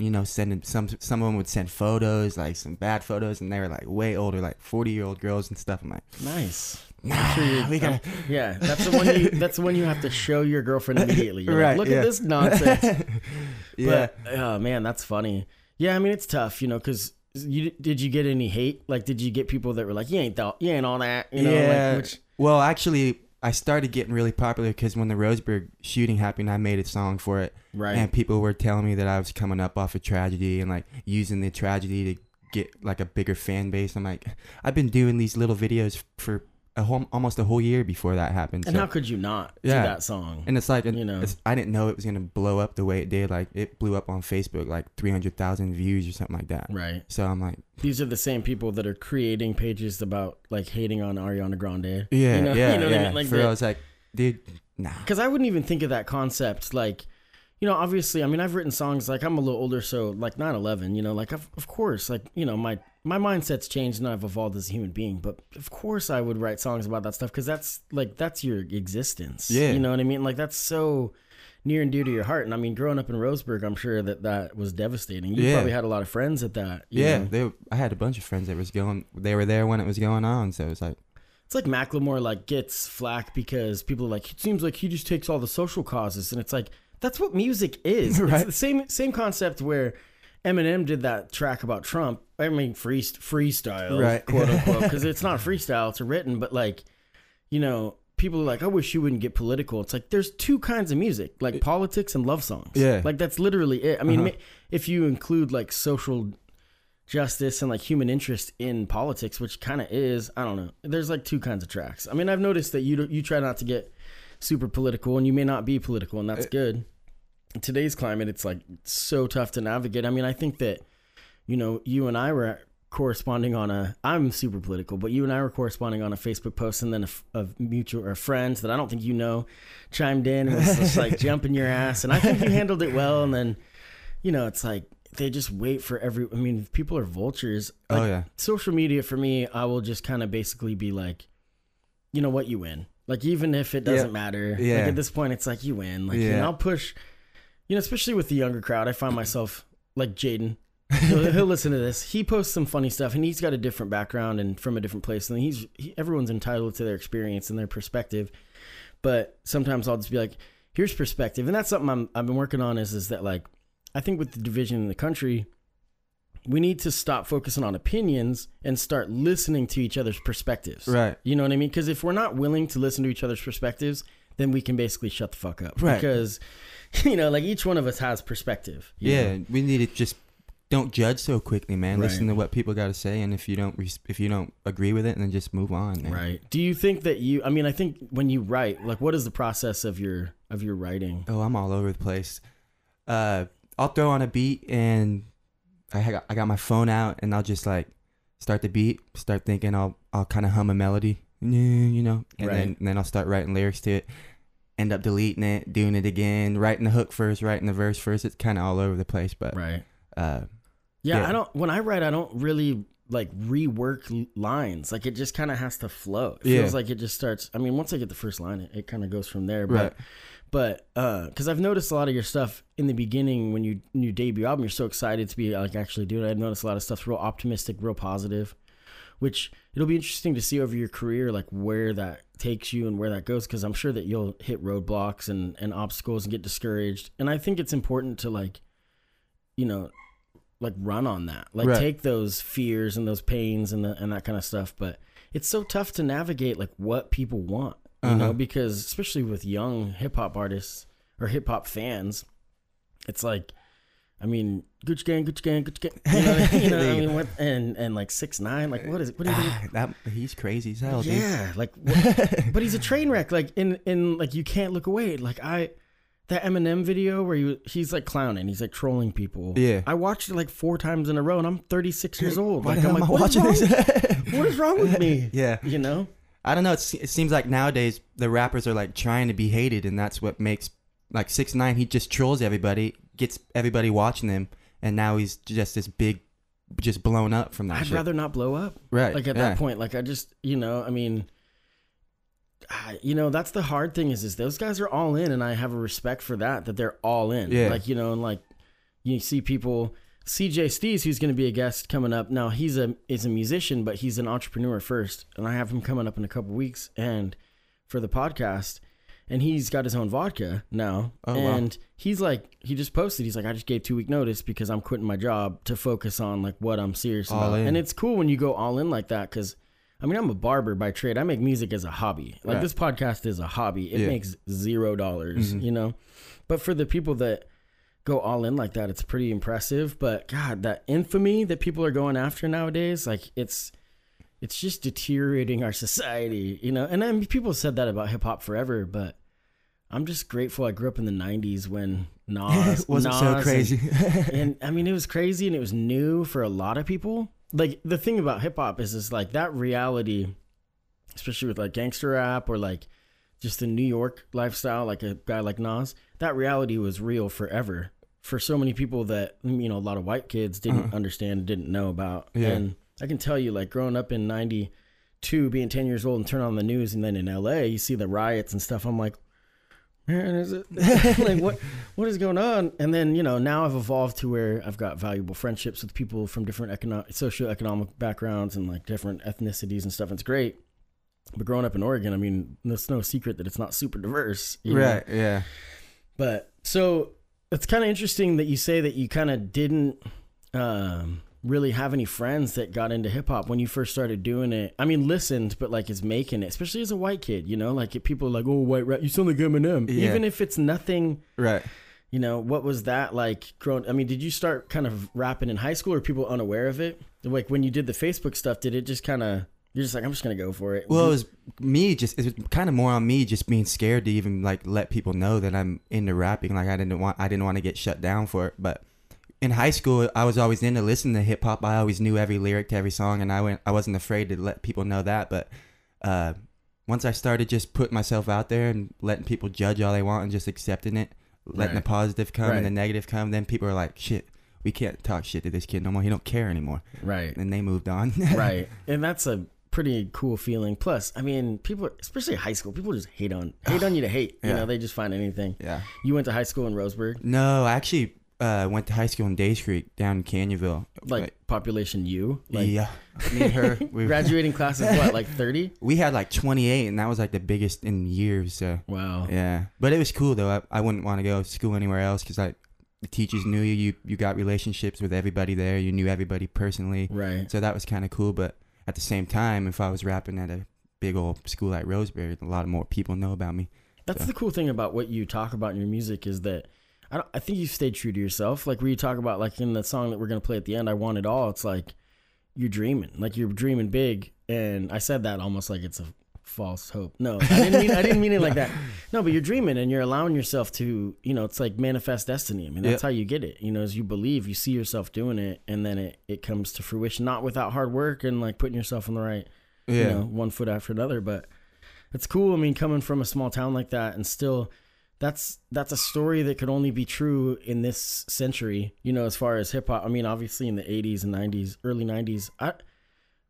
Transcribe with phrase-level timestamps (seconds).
[0.00, 3.52] You know, sending some some of them would send photos, like some bad photos, and
[3.52, 5.82] they were like way older, like forty year old girls and stuff.
[5.82, 6.82] I'm like, nice.
[7.02, 9.30] nah, sure we gotta, Yeah, that's the one you.
[9.32, 11.44] That's the one you have to show your girlfriend immediately.
[11.44, 11.98] You're like, Right, Look yeah.
[11.98, 12.82] at this nonsense.
[13.76, 14.08] yeah.
[14.24, 15.46] But oh man, that's funny.
[15.78, 18.82] Yeah, I mean it's tough, you know, because you did you get any hate?
[18.88, 21.28] Like, did you get people that were like, "You ain't that, you ain't all that,"
[21.32, 21.52] you know?
[21.52, 21.88] yeah.
[21.92, 26.50] Like, which Well, actually, I started getting really popular because when the Roseburg shooting happened,
[26.50, 27.96] I made a song for it, right?
[27.96, 30.84] and people were telling me that I was coming up off a tragedy and like
[31.04, 32.20] using the tragedy to
[32.52, 33.96] get like a bigger fan base.
[33.96, 34.26] I'm like,
[34.62, 36.44] I've been doing these little videos for
[36.80, 38.64] a whole, almost a whole year before that happened.
[38.66, 39.82] and so- how could you not Yeah.
[39.82, 40.42] do that song?
[40.46, 41.22] and it's like, you know.
[41.46, 43.30] I didn't know it was gonna blow up the way it did.
[43.30, 46.66] Like it blew up on Facebook, like 300,000 views or something like that.
[46.70, 47.02] right.
[47.08, 51.00] So I'm like, These are the same people that are creating pages about like hating
[51.02, 52.08] on Ariana Grande.
[52.10, 53.04] yeah, You know- yeah, you know what I yeah.
[53.04, 53.14] mean?
[53.14, 53.78] Like for real, I was like,
[54.14, 54.40] dude,
[54.78, 54.90] nah.
[55.00, 56.74] Because I wouldn't even think of that concept.
[56.74, 57.06] Like,
[57.60, 60.38] you know, obviously, I mean, I've written songs like I'm a little older, so like
[60.38, 63.98] 9 11, you know, like, of, of course, like, you know, my, my mindset's changed
[63.98, 65.18] and I've evolved as a human being.
[65.20, 68.58] But of course, I would write songs about that stuff because that's like, that's your
[68.60, 69.50] existence.
[69.50, 69.72] Yeah.
[69.72, 70.22] You know what I mean?
[70.22, 71.12] Like, that's so
[71.64, 72.44] near and dear to your heart.
[72.44, 75.34] And I mean, growing up in Roseburg, I'm sure that that was devastating.
[75.34, 75.54] You Yeah.
[75.54, 76.84] probably had a lot of friends at that.
[76.90, 79.06] you Yeah, they, I had a bunch of friends that was going.
[79.14, 80.98] They were there when it was going on, so it was like,
[81.46, 85.06] It's like Macklemore like gets flack because people are like it seems like he just
[85.06, 86.68] takes all the social causes, and it's like
[87.00, 88.18] that's what music is.
[88.20, 88.46] It's Right.
[88.46, 89.94] the same same concept where
[90.44, 92.20] Eminem did that track about Trump.
[92.38, 94.24] I mean free freestyle, Right.
[94.26, 96.38] quote unquote, because it's not freestyle; it's written.
[96.38, 96.82] But like,
[97.50, 99.80] you know, people are like, I wish you wouldn't get political.
[99.82, 102.70] It's like there's two kinds of music, like politics and love songs.
[102.74, 103.02] Yeah.
[103.04, 104.00] like that's literally it.
[104.00, 104.30] I mean, Uh-huh.
[104.70, 106.32] if you include like social
[107.06, 110.70] justice and like human interest in politics, which kind of is, I don't know.
[110.82, 112.06] There's like two kinds of tracks.
[112.10, 113.92] I mean, I've noticed that you you try not to get
[114.38, 116.84] super political, and you may not be political, and that's good.
[117.60, 120.04] Today's climate, it's like so tough to navigate.
[120.06, 120.80] I mean, I think that
[121.46, 122.60] you know, you and I were
[122.90, 123.96] corresponding on a.
[124.04, 127.06] I'm super political, but you and I were corresponding on a Facebook post, and then
[127.34, 129.46] a, a mutual or friends that I don't think you know
[129.90, 132.94] chimed in and was just like jumping your ass, and I think you handled it
[132.94, 133.24] well.
[133.24, 133.56] And then,
[134.22, 134.84] you know, it's like
[135.16, 136.28] they just wait for every.
[136.32, 137.72] I mean, people are vultures.
[137.90, 141.26] oh yeah, social media for me, I will just kind of basically be like,
[142.12, 142.86] you know what, you win.
[143.08, 144.76] Like even if it doesn't matter, like Yeah.
[144.86, 146.06] at this point, it's like you win.
[146.06, 146.36] Like you Yeah.
[146.42, 146.94] know, I'll push.
[147.70, 150.56] You know, especially with the younger crowd, I find myself like Jaden.
[151.02, 152.10] he'll, he'll listen to this.
[152.10, 155.04] He posts some funny stuff, and he's got a different background and from a different
[155.04, 155.30] place.
[155.30, 158.32] And he's he, everyone's entitled to their experience and their perspective.
[159.02, 160.32] But sometimes I'll just be like,
[160.74, 162.76] "Here's perspective," and that's something I'm, I've been working on.
[162.76, 163.46] Is is that like
[163.94, 165.46] I think with the division in the country,
[166.48, 170.88] we need to stop focusing on opinions and start listening to each other's perspectives.
[170.88, 171.16] Right.
[171.22, 171.68] You know what I mean?
[171.68, 174.02] Because if we're not willing to listen to each other's perspectives,
[174.36, 175.80] then we can basically shut the fuck up.
[175.80, 175.94] Right.
[175.96, 176.40] Because,
[177.04, 178.92] you know, like each one of us has perspective.
[178.98, 179.46] Yeah, know?
[179.50, 180.16] we need to just
[180.70, 181.98] don't judge so quickly, man.
[182.00, 182.08] Right.
[182.08, 184.92] Listen to what people got to say, and if you don't if you don't agree
[184.92, 186.02] with it, then just move on.
[186.02, 186.12] Man.
[186.12, 186.40] Right.
[186.50, 187.42] Do you think that you?
[187.44, 190.62] I mean, I think when you write, like, what is the process of your of
[190.62, 191.24] your writing?
[191.28, 192.40] Oh, I'm all over the place.
[193.08, 193.46] Uh,
[193.78, 195.24] I'll throw on a beat and
[195.92, 197.88] I got I got my phone out and I'll just like
[198.38, 199.74] start the beat, start thinking.
[199.74, 202.54] I'll I'll kind of hum a melody, you know, and Right.
[202.54, 204.08] then and then I'll start writing lyrics to it.
[204.78, 208.24] End up deleting it, doing it again, writing the hook first, writing the verse first.
[208.24, 209.82] It's kind of all over the place, but Right.
[210.16, 210.42] uh,
[211.02, 211.28] Yeah, Yeah.
[211.28, 211.54] I don't.
[211.56, 214.92] When I write, I don't really like rework lines.
[214.92, 216.38] Like it just kind of has to flow.
[216.44, 216.60] It Yeah.
[216.60, 217.50] feels like it just starts.
[217.54, 219.66] I mean, once I get the first line, it, it kind of goes from there.
[219.66, 219.92] But right,
[220.52, 223.80] but uh because i've noticed a lot of your stuff in the beginning when you
[223.92, 226.66] you debut album you're so excited to be like actually doing it i've noticed a
[226.66, 228.56] lot of stuff's real optimistic real positive
[229.20, 232.98] which it'll be interesting to see over your career like where that takes you and
[232.98, 236.42] where that goes because i'm sure that you'll hit roadblocks and and obstacles and get
[236.42, 238.60] discouraged and i think it's important to like
[239.56, 239.90] you know
[240.60, 241.78] like run on that like Right.
[241.78, 244.98] take those fears and those pains and the, and that kind of stuff but
[245.32, 248.32] it's so tough to navigate like what people want you know Uh-huh.
[248.32, 250.86] because especially with young hip hop artists
[251.20, 252.24] or hip hop fans
[253.08, 253.52] it's like
[254.20, 257.26] I mean Gucci gang Gucci gang Gucci gang you know, you know I mean what
[257.38, 260.34] and and like 6 9 like what is it what do you think that he's
[260.34, 261.14] crazy as hell, dude.
[261.14, 264.86] yeah like what, but he's a train wreck like in in like you can't look
[264.86, 265.70] away like I
[266.28, 269.82] that Eminem video where he, he's like clowning he's like trolling people Yeah.
[269.86, 272.74] I watched it like four times in a row and I'm 36 years old Why
[272.76, 274.32] like I'm like I what is, watching wrong, this?
[274.32, 275.58] what is wrong with me yeah.
[275.62, 276.06] you know
[276.44, 276.72] I don't know.
[276.72, 280.22] It's, it seems like nowadays the rappers are like trying to be hated, and that's
[280.22, 280.70] what makes
[281.12, 281.76] like six nine.
[281.76, 284.48] He just trolls everybody, gets everybody watching him,
[284.82, 286.20] and now he's just this big,
[286.80, 287.94] just blown up from that I'd shit.
[287.96, 289.14] rather not blow up right.
[289.14, 289.48] like at yeah.
[289.50, 291.28] that point like i just you know i mean
[292.70, 295.42] I- you know that's the hard thing is is those guys are all in and
[295.42, 297.68] i have a respect for that that they're all in Yeah.
[297.70, 298.40] like you know and like
[299.02, 299.94] you see people
[300.26, 303.28] cj stees who's going to be a guest coming up now he's a is a
[303.28, 306.52] musician but he's an entrepreneur first and i have him coming up in a couple
[306.54, 307.34] weeks and
[307.88, 308.78] for the podcast
[309.30, 311.56] and he's got his own vodka now Oh, wow.
[311.56, 314.68] and he's like he just posted he's like i just gave two week notice because
[314.70, 317.68] i'm quitting my job to focus on like what i'm serious All about in.
[317.68, 319.56] and it's cool when you go all in like that because
[320.02, 321.18] I mean, I'm a barber by trade.
[321.18, 322.34] I make music as a hobby.
[322.42, 322.62] Like Right.
[322.62, 323.92] this podcast is a hobby.
[323.92, 324.06] It Yeah.
[324.06, 325.62] makes zero dollars, Mhm.
[325.62, 325.92] you know.
[326.48, 327.44] But for the people that
[328.04, 329.98] go all in like that, it's pretty impressive.
[329.98, 333.72] But God, that infamy that people are going after nowadays, like it's
[334.40, 336.86] it's just deteriorating our society, you know.
[336.90, 339.18] And I mean, people said that about hip hop forever, but
[339.90, 343.42] I'm just grateful I grew up in the '90s when Nas wasn't Nas so and-
[343.42, 343.80] crazy.
[344.32, 347.32] and I mean, it was crazy and it was new for a lot of people.
[347.52, 350.34] Like the thing about hip hop is, is like that reality,
[351.16, 352.86] especially with like gangster rap or like
[353.40, 355.94] just the New York lifestyle, like a guy like Nas.
[356.18, 357.90] That reality was real forever
[358.22, 360.96] for so many people that you know a lot of white kids didn't Uh-huh.
[360.96, 362.28] understand, didn't know about.
[362.34, 362.48] Yeah.
[362.50, 366.26] And I can tell you, like growing up in '92, being 10 years old, and
[366.26, 368.84] turn on the news, and then in LA, you see the riots and stuff.
[368.86, 369.16] I'm like.
[370.10, 370.66] Man, is it
[371.18, 371.58] like what
[371.94, 372.72] what is going on?
[372.78, 376.26] And then you know now I've evolved to where I've got valuable friendships with people
[376.26, 380.10] from different economic, socioeconomic backgrounds and like different ethnicities and stuff.
[380.12, 380.60] It's great.
[381.36, 384.58] But growing up in Oregon, I mean, it's no secret that it's not super diverse.
[384.64, 384.80] you know?
[384.80, 385.04] right.
[385.08, 385.42] Yeah.
[386.16, 387.12] But so
[387.52, 390.02] it's kind of interesting that you say that you kind of didn't
[390.54, 394.52] um, really have any friends that got into hip hop when you first started doing
[394.52, 394.74] it.
[394.78, 397.48] I mean, listened, but like is making it, especially as a white kid.
[397.48, 400.10] You know, like if people are like, "Oh, white rap, you sound like Eminem," Yeah.
[400.10, 401.22] even if it's nothing.
[401.36, 401.62] Right.
[402.10, 403.52] You know, what was that like?
[403.58, 406.66] Growing, I mean, did you start kind of rapping in high school, or people unaware
[406.66, 407.00] of it?
[407.22, 409.46] Like when you did the Facebook stuff, did it just kind of?
[409.72, 410.86] You're just like, I'm just gonna go for it.
[410.88, 411.24] Well, it was
[411.60, 414.62] me just it was kind of more on me just being scared to even like
[414.66, 416.54] let people know that I'm into rapping.
[416.56, 418.54] Like I didn't want I didn't want to get shut down for it.
[418.58, 418.82] But
[419.40, 421.64] in high school, I was always into listening to hip hop.
[421.64, 424.40] I always knew every lyric to every song, and I went I wasn't afraid to
[424.40, 425.30] let people know that.
[425.30, 425.48] But
[426.02, 426.34] uh,
[426.86, 430.24] once I started just putting myself out there and letting people judge all they want
[430.24, 431.12] and just accepting it,
[431.46, 431.84] letting Right.
[431.84, 432.56] the positive come Right.
[432.58, 434.28] and the negative come, then people are like, shit.
[434.62, 436.02] We can't talk shit to this kid no more.
[436.02, 437.34] He don't care anymore, right.
[437.34, 438.12] and they moved on.
[438.34, 440.76] right and that's a pretty cool feeling.
[440.76, 444.08] Plus, I mean, people, especially high school, people just hate on hate on you to
[444.08, 444.38] hate.
[444.42, 444.56] You Yeah.
[444.56, 445.56] know, they just find anything.
[445.60, 445.80] Yeah.
[446.04, 449.26] You went to high school in Roseburg, No, I actually uh, went to high school
[449.26, 450.86] in Days Creek down in Canyonville.
[451.06, 452.88] like population U, like yeah,
[453.32, 455.72] me and her, we graduating class is what, like thirty?
[455.80, 458.54] we had like 28, and that was like the biggest in years.
[458.54, 459.26] So Wow.
[459.30, 460.48] yeah, but it was cool though.
[460.48, 462.54] I, I wouldn't want to go to school anywhere else because like
[463.02, 463.74] the teachers knew you.
[463.74, 465.78] You you got relationships with everybody there.
[465.78, 467.08] You knew everybody personally.
[467.10, 467.50] Right.
[467.50, 468.32] So that was kind of cool.
[468.32, 470.66] But at the same time, if I was rapping at a
[471.00, 473.68] big old school like Roseburg, a lot more people know about me.
[474.06, 476.66] That's So- the cool thing about what you talk about in your music is that
[477.10, 478.66] I, don't, I think you stayed true to yourself.
[478.66, 480.76] Like where you talk about, like in the song that we're gonna play at the
[480.76, 481.94] end, "I Want It All." It's like
[482.54, 484.32] you're dreaming, like you're dreaming big.
[484.48, 486.06] And I said that almost like it's a
[486.42, 487.14] false hope.
[487.20, 488.70] No, I didn't mean I didn't mean it like that.
[489.12, 492.66] No, but you're dreaming and you're allowing yourself to, you know, it's like manifest destiny.
[492.68, 493.08] I mean, that's Yeah.
[493.08, 493.56] how you get it.
[493.60, 496.72] You know, as you believe, you see yourself doing it, and then it it comes
[496.74, 499.48] to fruition, not without hard work and like putting yourself on the right
[499.88, 499.94] Yeah.
[499.94, 501.20] you know, one foot after another.
[501.20, 501.46] But
[502.14, 502.52] it's cool.
[502.52, 504.70] I mean, coming from a small town like that, and still,
[505.20, 508.94] that's that's a story that could only be true in this century.
[509.02, 510.04] You know, as far as hip hop.
[510.04, 512.72] I mean, obviously in the '80s and '90s, early '90s, I,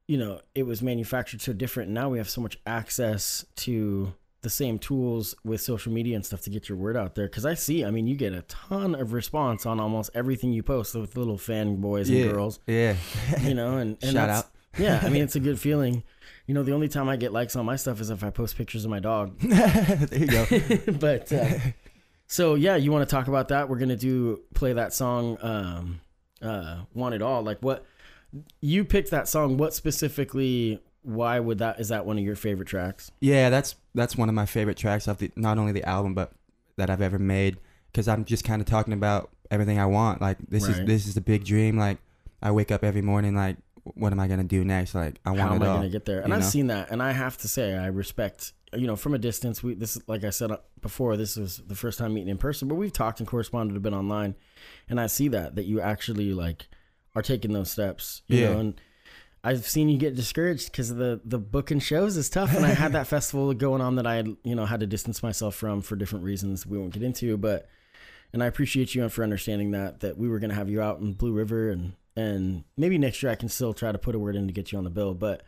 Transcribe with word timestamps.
you 0.06 0.18
know, 0.18 0.40
it 0.54 0.64
was 0.64 0.82
manufactured 0.82 1.40
so 1.40 1.52
different. 1.52 1.90
Now 1.90 2.10
we 2.10 2.18
have 2.18 2.28
so 2.28 2.40
much 2.40 2.58
access 2.66 3.46
to 3.56 4.12
the 4.42 4.50
same 4.50 4.78
tools 4.78 5.34
with 5.44 5.60
social 5.60 5.92
media 5.92 6.16
and 6.16 6.24
stuff 6.24 6.40
to 6.40 6.50
get 6.50 6.68
your 6.68 6.76
word 6.78 6.96
out 6.96 7.14
there. 7.14 7.26
Because 7.26 7.44
I 7.46 7.54
see, 7.54 7.84
I 7.84 7.90
mean, 7.90 8.06
you 8.06 8.16
get 8.16 8.32
a 8.32 8.42
ton 8.42 8.94
of 8.94 9.12
response 9.12 9.66
on 9.66 9.78
almost 9.78 10.10
everything 10.14 10.52
you 10.52 10.62
post 10.62 10.94
with 10.94 11.16
little 11.16 11.36
fanboys 11.36 12.08
yeah. 12.08 12.22
and 12.22 12.32
girls 12.32 12.58
Yeah. 12.66 12.96
you 13.42 13.54
know, 13.54 13.76
and, 13.76 13.98
and 14.02 14.12
Shout 14.12 14.30
out. 14.30 14.46
yeah, 14.78 15.00
I 15.02 15.10
mean, 15.10 15.22
it's 15.24 15.36
a 15.36 15.40
good 15.40 15.60
feeling. 15.60 16.02
You 16.50 16.54
know, 16.54 16.64
the 16.64 16.72
only 16.72 16.88
time 16.88 17.08
I 17.08 17.14
get 17.14 17.32
likes 17.32 17.54
on 17.54 17.64
my 17.64 17.76
stuff 17.76 18.00
is 18.00 18.10
if 18.10 18.24
I 18.24 18.30
post 18.30 18.56
pictures 18.56 18.84
of 18.84 18.90
my 18.90 18.98
dog. 18.98 19.38
there 19.38 20.18
you 20.18 20.26
go. 20.26 20.46
but 20.98 21.32
uh, 21.32 21.54
so 22.26 22.56
yeah, 22.56 22.74
you 22.74 22.90
want 22.90 23.08
to 23.08 23.14
talk 23.14 23.28
about 23.28 23.46
that? 23.50 23.68
We're 23.68 23.78
gonna 23.78 23.94
do 23.94 24.42
play 24.52 24.72
that 24.72 24.92
song, 24.92 25.38
um, 25.42 26.00
uh, 26.42 26.80
"Want 26.92 27.14
It 27.14 27.22
All." 27.22 27.44
Like 27.44 27.60
what 27.60 27.86
you 28.60 28.84
picked 28.84 29.12
that 29.12 29.28
song? 29.28 29.58
What 29.58 29.74
specifically? 29.74 30.82
Why 31.02 31.38
would 31.38 31.58
that? 31.58 31.78
Is 31.78 31.90
that 31.90 32.04
one 32.04 32.18
of 32.18 32.24
your 32.24 32.34
favorite 32.34 32.66
tracks? 32.66 33.12
Yeah, 33.20 33.48
that's 33.48 33.76
that's 33.94 34.16
one 34.16 34.28
of 34.28 34.34
my 34.34 34.44
favorite 34.44 34.76
tracks 34.76 35.06
of 35.06 35.18
the 35.18 35.30
not 35.36 35.56
only 35.56 35.70
the 35.70 35.88
album 35.88 36.14
but 36.14 36.32
that 36.74 36.90
I've 36.90 37.00
ever 37.00 37.20
made 37.20 37.58
because 37.92 38.08
I'm 38.08 38.24
just 38.24 38.42
kind 38.42 38.60
of 38.60 38.66
talking 38.66 38.92
about 38.92 39.30
everything 39.52 39.78
I 39.78 39.86
want. 39.86 40.20
Like 40.20 40.38
this 40.48 40.66
Right. 40.66 40.80
is 40.80 40.84
this 40.84 41.06
is 41.06 41.14
the 41.14 41.20
big 41.20 41.44
dream. 41.44 41.78
Like 41.78 41.98
I 42.42 42.50
wake 42.50 42.72
up 42.72 42.82
every 42.82 43.02
morning 43.02 43.36
like 43.36 43.56
what 43.96 44.12
am 44.12 44.20
I 44.20 44.28
gonna 44.28 44.44
do 44.44 44.64
next? 44.64 44.94
Like 44.94 45.20
I 45.24 45.30
want 45.30 45.40
How 45.42 45.54
am 45.54 45.62
I 45.62 45.66
all. 45.66 45.76
gonna 45.76 45.88
get 45.90 46.04
there? 46.04 46.20
And 46.20 46.32
I've 46.32 46.40
know? 46.40 46.46
seen 46.46 46.66
that, 46.68 46.90
and 46.90 47.02
I 47.02 47.12
have 47.12 47.36
to 47.38 47.48
say, 47.48 47.74
I 47.76 47.86
respect. 47.86 48.52
You 48.72 48.86
know, 48.86 48.94
from 48.94 49.14
a 49.14 49.18
distance, 49.18 49.62
we 49.64 49.74
this 49.74 49.98
like 50.06 50.22
I 50.24 50.30
said 50.30 50.52
uh, 50.52 50.58
before, 50.80 51.16
this 51.16 51.36
was 51.36 51.56
the 51.66 51.74
first 51.74 51.98
time 51.98 52.14
meeting 52.14 52.28
in 52.28 52.38
person, 52.38 52.68
but 52.68 52.76
we've 52.76 52.92
talked 52.92 53.18
and 53.18 53.26
corresponded 53.28 53.76
a 53.76 53.80
bit 53.80 53.92
online, 53.92 54.36
and 54.88 55.00
I 55.00 55.06
see 55.08 55.26
that 55.28 55.56
that 55.56 55.64
you 55.64 55.80
actually 55.80 56.32
like 56.32 56.68
are 57.16 57.22
taking 57.22 57.52
those 57.52 57.70
steps. 57.70 58.22
You 58.28 58.38
Yeah. 58.38 58.52
know, 58.52 58.58
and 58.60 58.80
I've 59.42 59.66
seen 59.66 59.88
you 59.88 59.98
get 59.98 60.14
discouraged 60.14 60.70
because 60.70 60.94
the 60.94 61.20
the 61.24 61.38
book 61.38 61.72
and 61.72 61.82
shows 61.82 62.16
is 62.16 62.30
tough, 62.30 62.54
and 62.54 62.64
I 62.64 62.68
had 62.70 62.92
that 62.92 63.06
festival 63.16 63.52
going 63.54 63.80
on 63.80 63.96
that 63.96 64.06
I 64.06 64.14
had 64.14 64.36
you 64.44 64.54
know 64.54 64.66
had 64.66 64.80
to 64.80 64.86
distance 64.86 65.20
myself 65.22 65.56
from 65.56 65.82
for 65.82 65.96
different 65.96 66.24
reasons 66.24 66.64
we 66.64 66.78
won't 66.78 66.92
get 66.92 67.02
into, 67.02 67.36
but 67.36 67.68
and 68.32 68.40
I 68.40 68.46
appreciate 68.46 68.94
you 68.94 69.08
for 69.08 69.24
understanding 69.24 69.72
that 69.72 69.98
that 70.00 70.16
we 70.16 70.28
were 70.28 70.38
gonna 70.38 70.54
have 70.54 70.70
you 70.70 70.80
out 70.80 71.00
in 71.00 71.14
Blue 71.14 71.32
River 71.32 71.70
and 71.70 71.94
and 72.16 72.64
maybe 72.76 72.98
next 72.98 73.22
year 73.22 73.30
I 73.32 73.36
can 73.36 73.48
still 73.48 73.72
try 73.72 73.92
to 73.92 73.98
put 73.98 74.14
a 74.14 74.18
word 74.18 74.36
in 74.36 74.46
to 74.46 74.52
get 74.52 74.72
you 74.72 74.78
on 74.78 74.84
the 74.84 74.90
bill, 74.90 75.14
but 75.14 75.42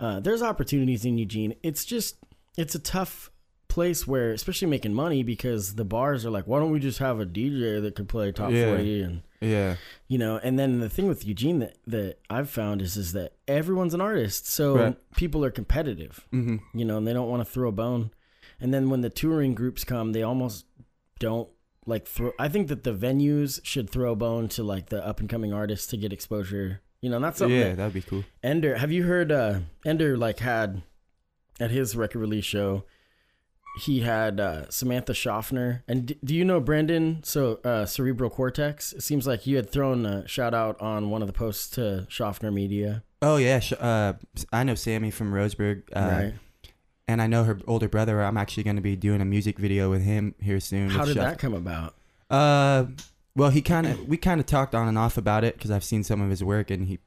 uh, 0.00 0.20
there's 0.20 0.42
opportunities 0.42 1.04
in 1.04 1.18
Eugene. 1.18 1.54
It's 1.62 1.84
just 1.84 2.16
it's 2.56 2.74
a 2.74 2.78
tough 2.78 3.30
place 3.68 4.06
where 4.06 4.30
especially 4.32 4.68
making 4.68 4.94
money 4.94 5.22
because 5.22 5.74
the 5.74 5.84
bars 5.84 6.24
are 6.24 6.30
like 6.30 6.46
why 6.46 6.58
don't 6.58 6.70
we 6.70 6.78
just 6.78 6.98
have 6.98 7.20
a 7.20 7.26
DJ 7.26 7.82
that 7.82 7.94
could 7.94 8.08
play 8.08 8.30
top 8.32 8.50
Yeah. 8.52 8.66
40 8.68 9.02
and 9.02 9.22
yeah, 9.40 9.76
you 10.08 10.16
know 10.16 10.38
and 10.42 10.58
then 10.58 10.80
the 10.80 10.88
thing 10.88 11.08
with 11.08 11.26
Eugene 11.26 11.58
that 11.58 11.76
that 11.86 12.18
I've 12.30 12.48
found 12.48 12.80
is 12.80 12.96
is 12.96 13.12
that 13.12 13.32
everyone's 13.46 13.92
an 13.92 14.00
artist 14.00 14.46
so 14.46 14.76
Right. 14.76 14.96
people 15.16 15.44
are 15.44 15.50
competitive 15.50 16.26
hmm 16.30 16.56
you 16.72 16.84
know, 16.86 16.96
and 16.96 17.06
they 17.06 17.12
don't 17.12 17.28
want 17.28 17.44
to 17.46 17.50
throw 17.52 17.68
a 17.68 17.72
bone. 17.72 18.10
And 18.60 18.72
then 18.72 18.88
when 18.88 19.00
the 19.02 19.10
touring 19.10 19.54
groups 19.54 19.84
come, 19.84 20.12
they 20.12 20.22
almost 20.22 20.64
don't 21.18 21.48
like 21.86 22.06
throw. 22.06 22.32
I 22.38 22.48
think 22.48 22.68
that 22.68 22.84
the 22.84 22.92
venues 22.92 23.60
should 23.64 23.88
throw 23.88 24.12
a 24.12 24.16
bone 24.16 24.48
to 24.48 24.62
like 24.62 24.90
the 24.90 25.04
up 25.06 25.20
and 25.20 25.28
coming 25.28 25.52
artists 25.52 25.86
to 25.88 25.96
get 25.96 26.12
exposure. 26.12 26.82
You 27.00 27.10
know, 27.10 27.20
that's 27.20 27.38
something 27.38 27.56
yeah, 27.56 27.68
that 27.70 27.76
that'd 27.76 27.94
be 27.94 28.02
cool. 28.02 28.24
Ender. 28.42 28.76
Have 28.76 28.92
you 28.92 29.04
heard? 29.04 29.30
uh 29.32 29.60
Ender 29.84 30.16
like 30.16 30.40
had 30.40 30.82
at 31.60 31.70
his 31.70 31.96
record 31.96 32.20
release 32.20 32.44
show. 32.44 32.84
He 33.82 34.00
had 34.00 34.40
uh, 34.40 34.70
Samantha 34.70 35.12
Schaffner, 35.12 35.84
and 35.86 36.06
d- 36.06 36.18
do 36.24 36.34
you 36.34 36.46
know 36.46 36.60
Brandon? 36.60 37.20
So 37.22 37.60
uh, 37.62 37.84
Cerebral 37.84 38.30
Cortex. 38.30 38.94
It 38.94 39.02
seems 39.02 39.26
like 39.26 39.46
you 39.46 39.56
had 39.56 39.68
thrown 39.68 40.06
a 40.06 40.26
shout 40.26 40.54
out 40.54 40.80
on 40.80 41.10
one 41.10 41.20
of 41.20 41.28
the 41.28 41.34
posts 41.34 41.68
to 41.72 42.06
Schaffner 42.08 42.50
Media, 42.50 43.02
Oh 43.22 43.38
yeah, 43.38 43.60
uh, 43.80 44.12
I 44.52 44.64
know 44.64 44.74
Sammy 44.74 45.10
from 45.10 45.32
Roseburg, 45.32 45.84
uh, 45.94 46.00
right? 46.00 46.34
And 47.08 47.22
I 47.22 47.26
know 47.26 47.44
her 47.44 47.58
older 47.66 47.88
brother. 47.88 48.22
I'm 48.22 48.36
actually 48.36 48.64
going 48.64 48.76
to 48.76 48.82
be 48.82 48.96
doing 48.96 49.20
a 49.20 49.24
music 49.24 49.58
video 49.58 49.90
with 49.90 50.02
him 50.02 50.34
here 50.40 50.60
soon. 50.60 50.90
How 50.90 51.04
did 51.04 51.14
Shuff- 51.14 51.24
that 51.24 51.38
come 51.38 51.54
about? 51.54 51.94
Uh, 52.28 52.86
well, 53.34 53.50
he 53.50 53.62
kind 53.62 53.86
of 53.86 54.08
we 54.08 54.16
kind 54.16 54.40
of 54.40 54.46
talked 54.46 54.74
on 54.74 54.88
and 54.88 54.98
off 54.98 55.16
about 55.16 55.44
it 55.44 55.54
because 55.54 55.70
I've 55.70 55.84
seen 55.84 56.02
some 56.02 56.20
of 56.20 56.30
his 56.30 56.42
work 56.42 56.70
and 56.70 56.86
he 56.86 56.98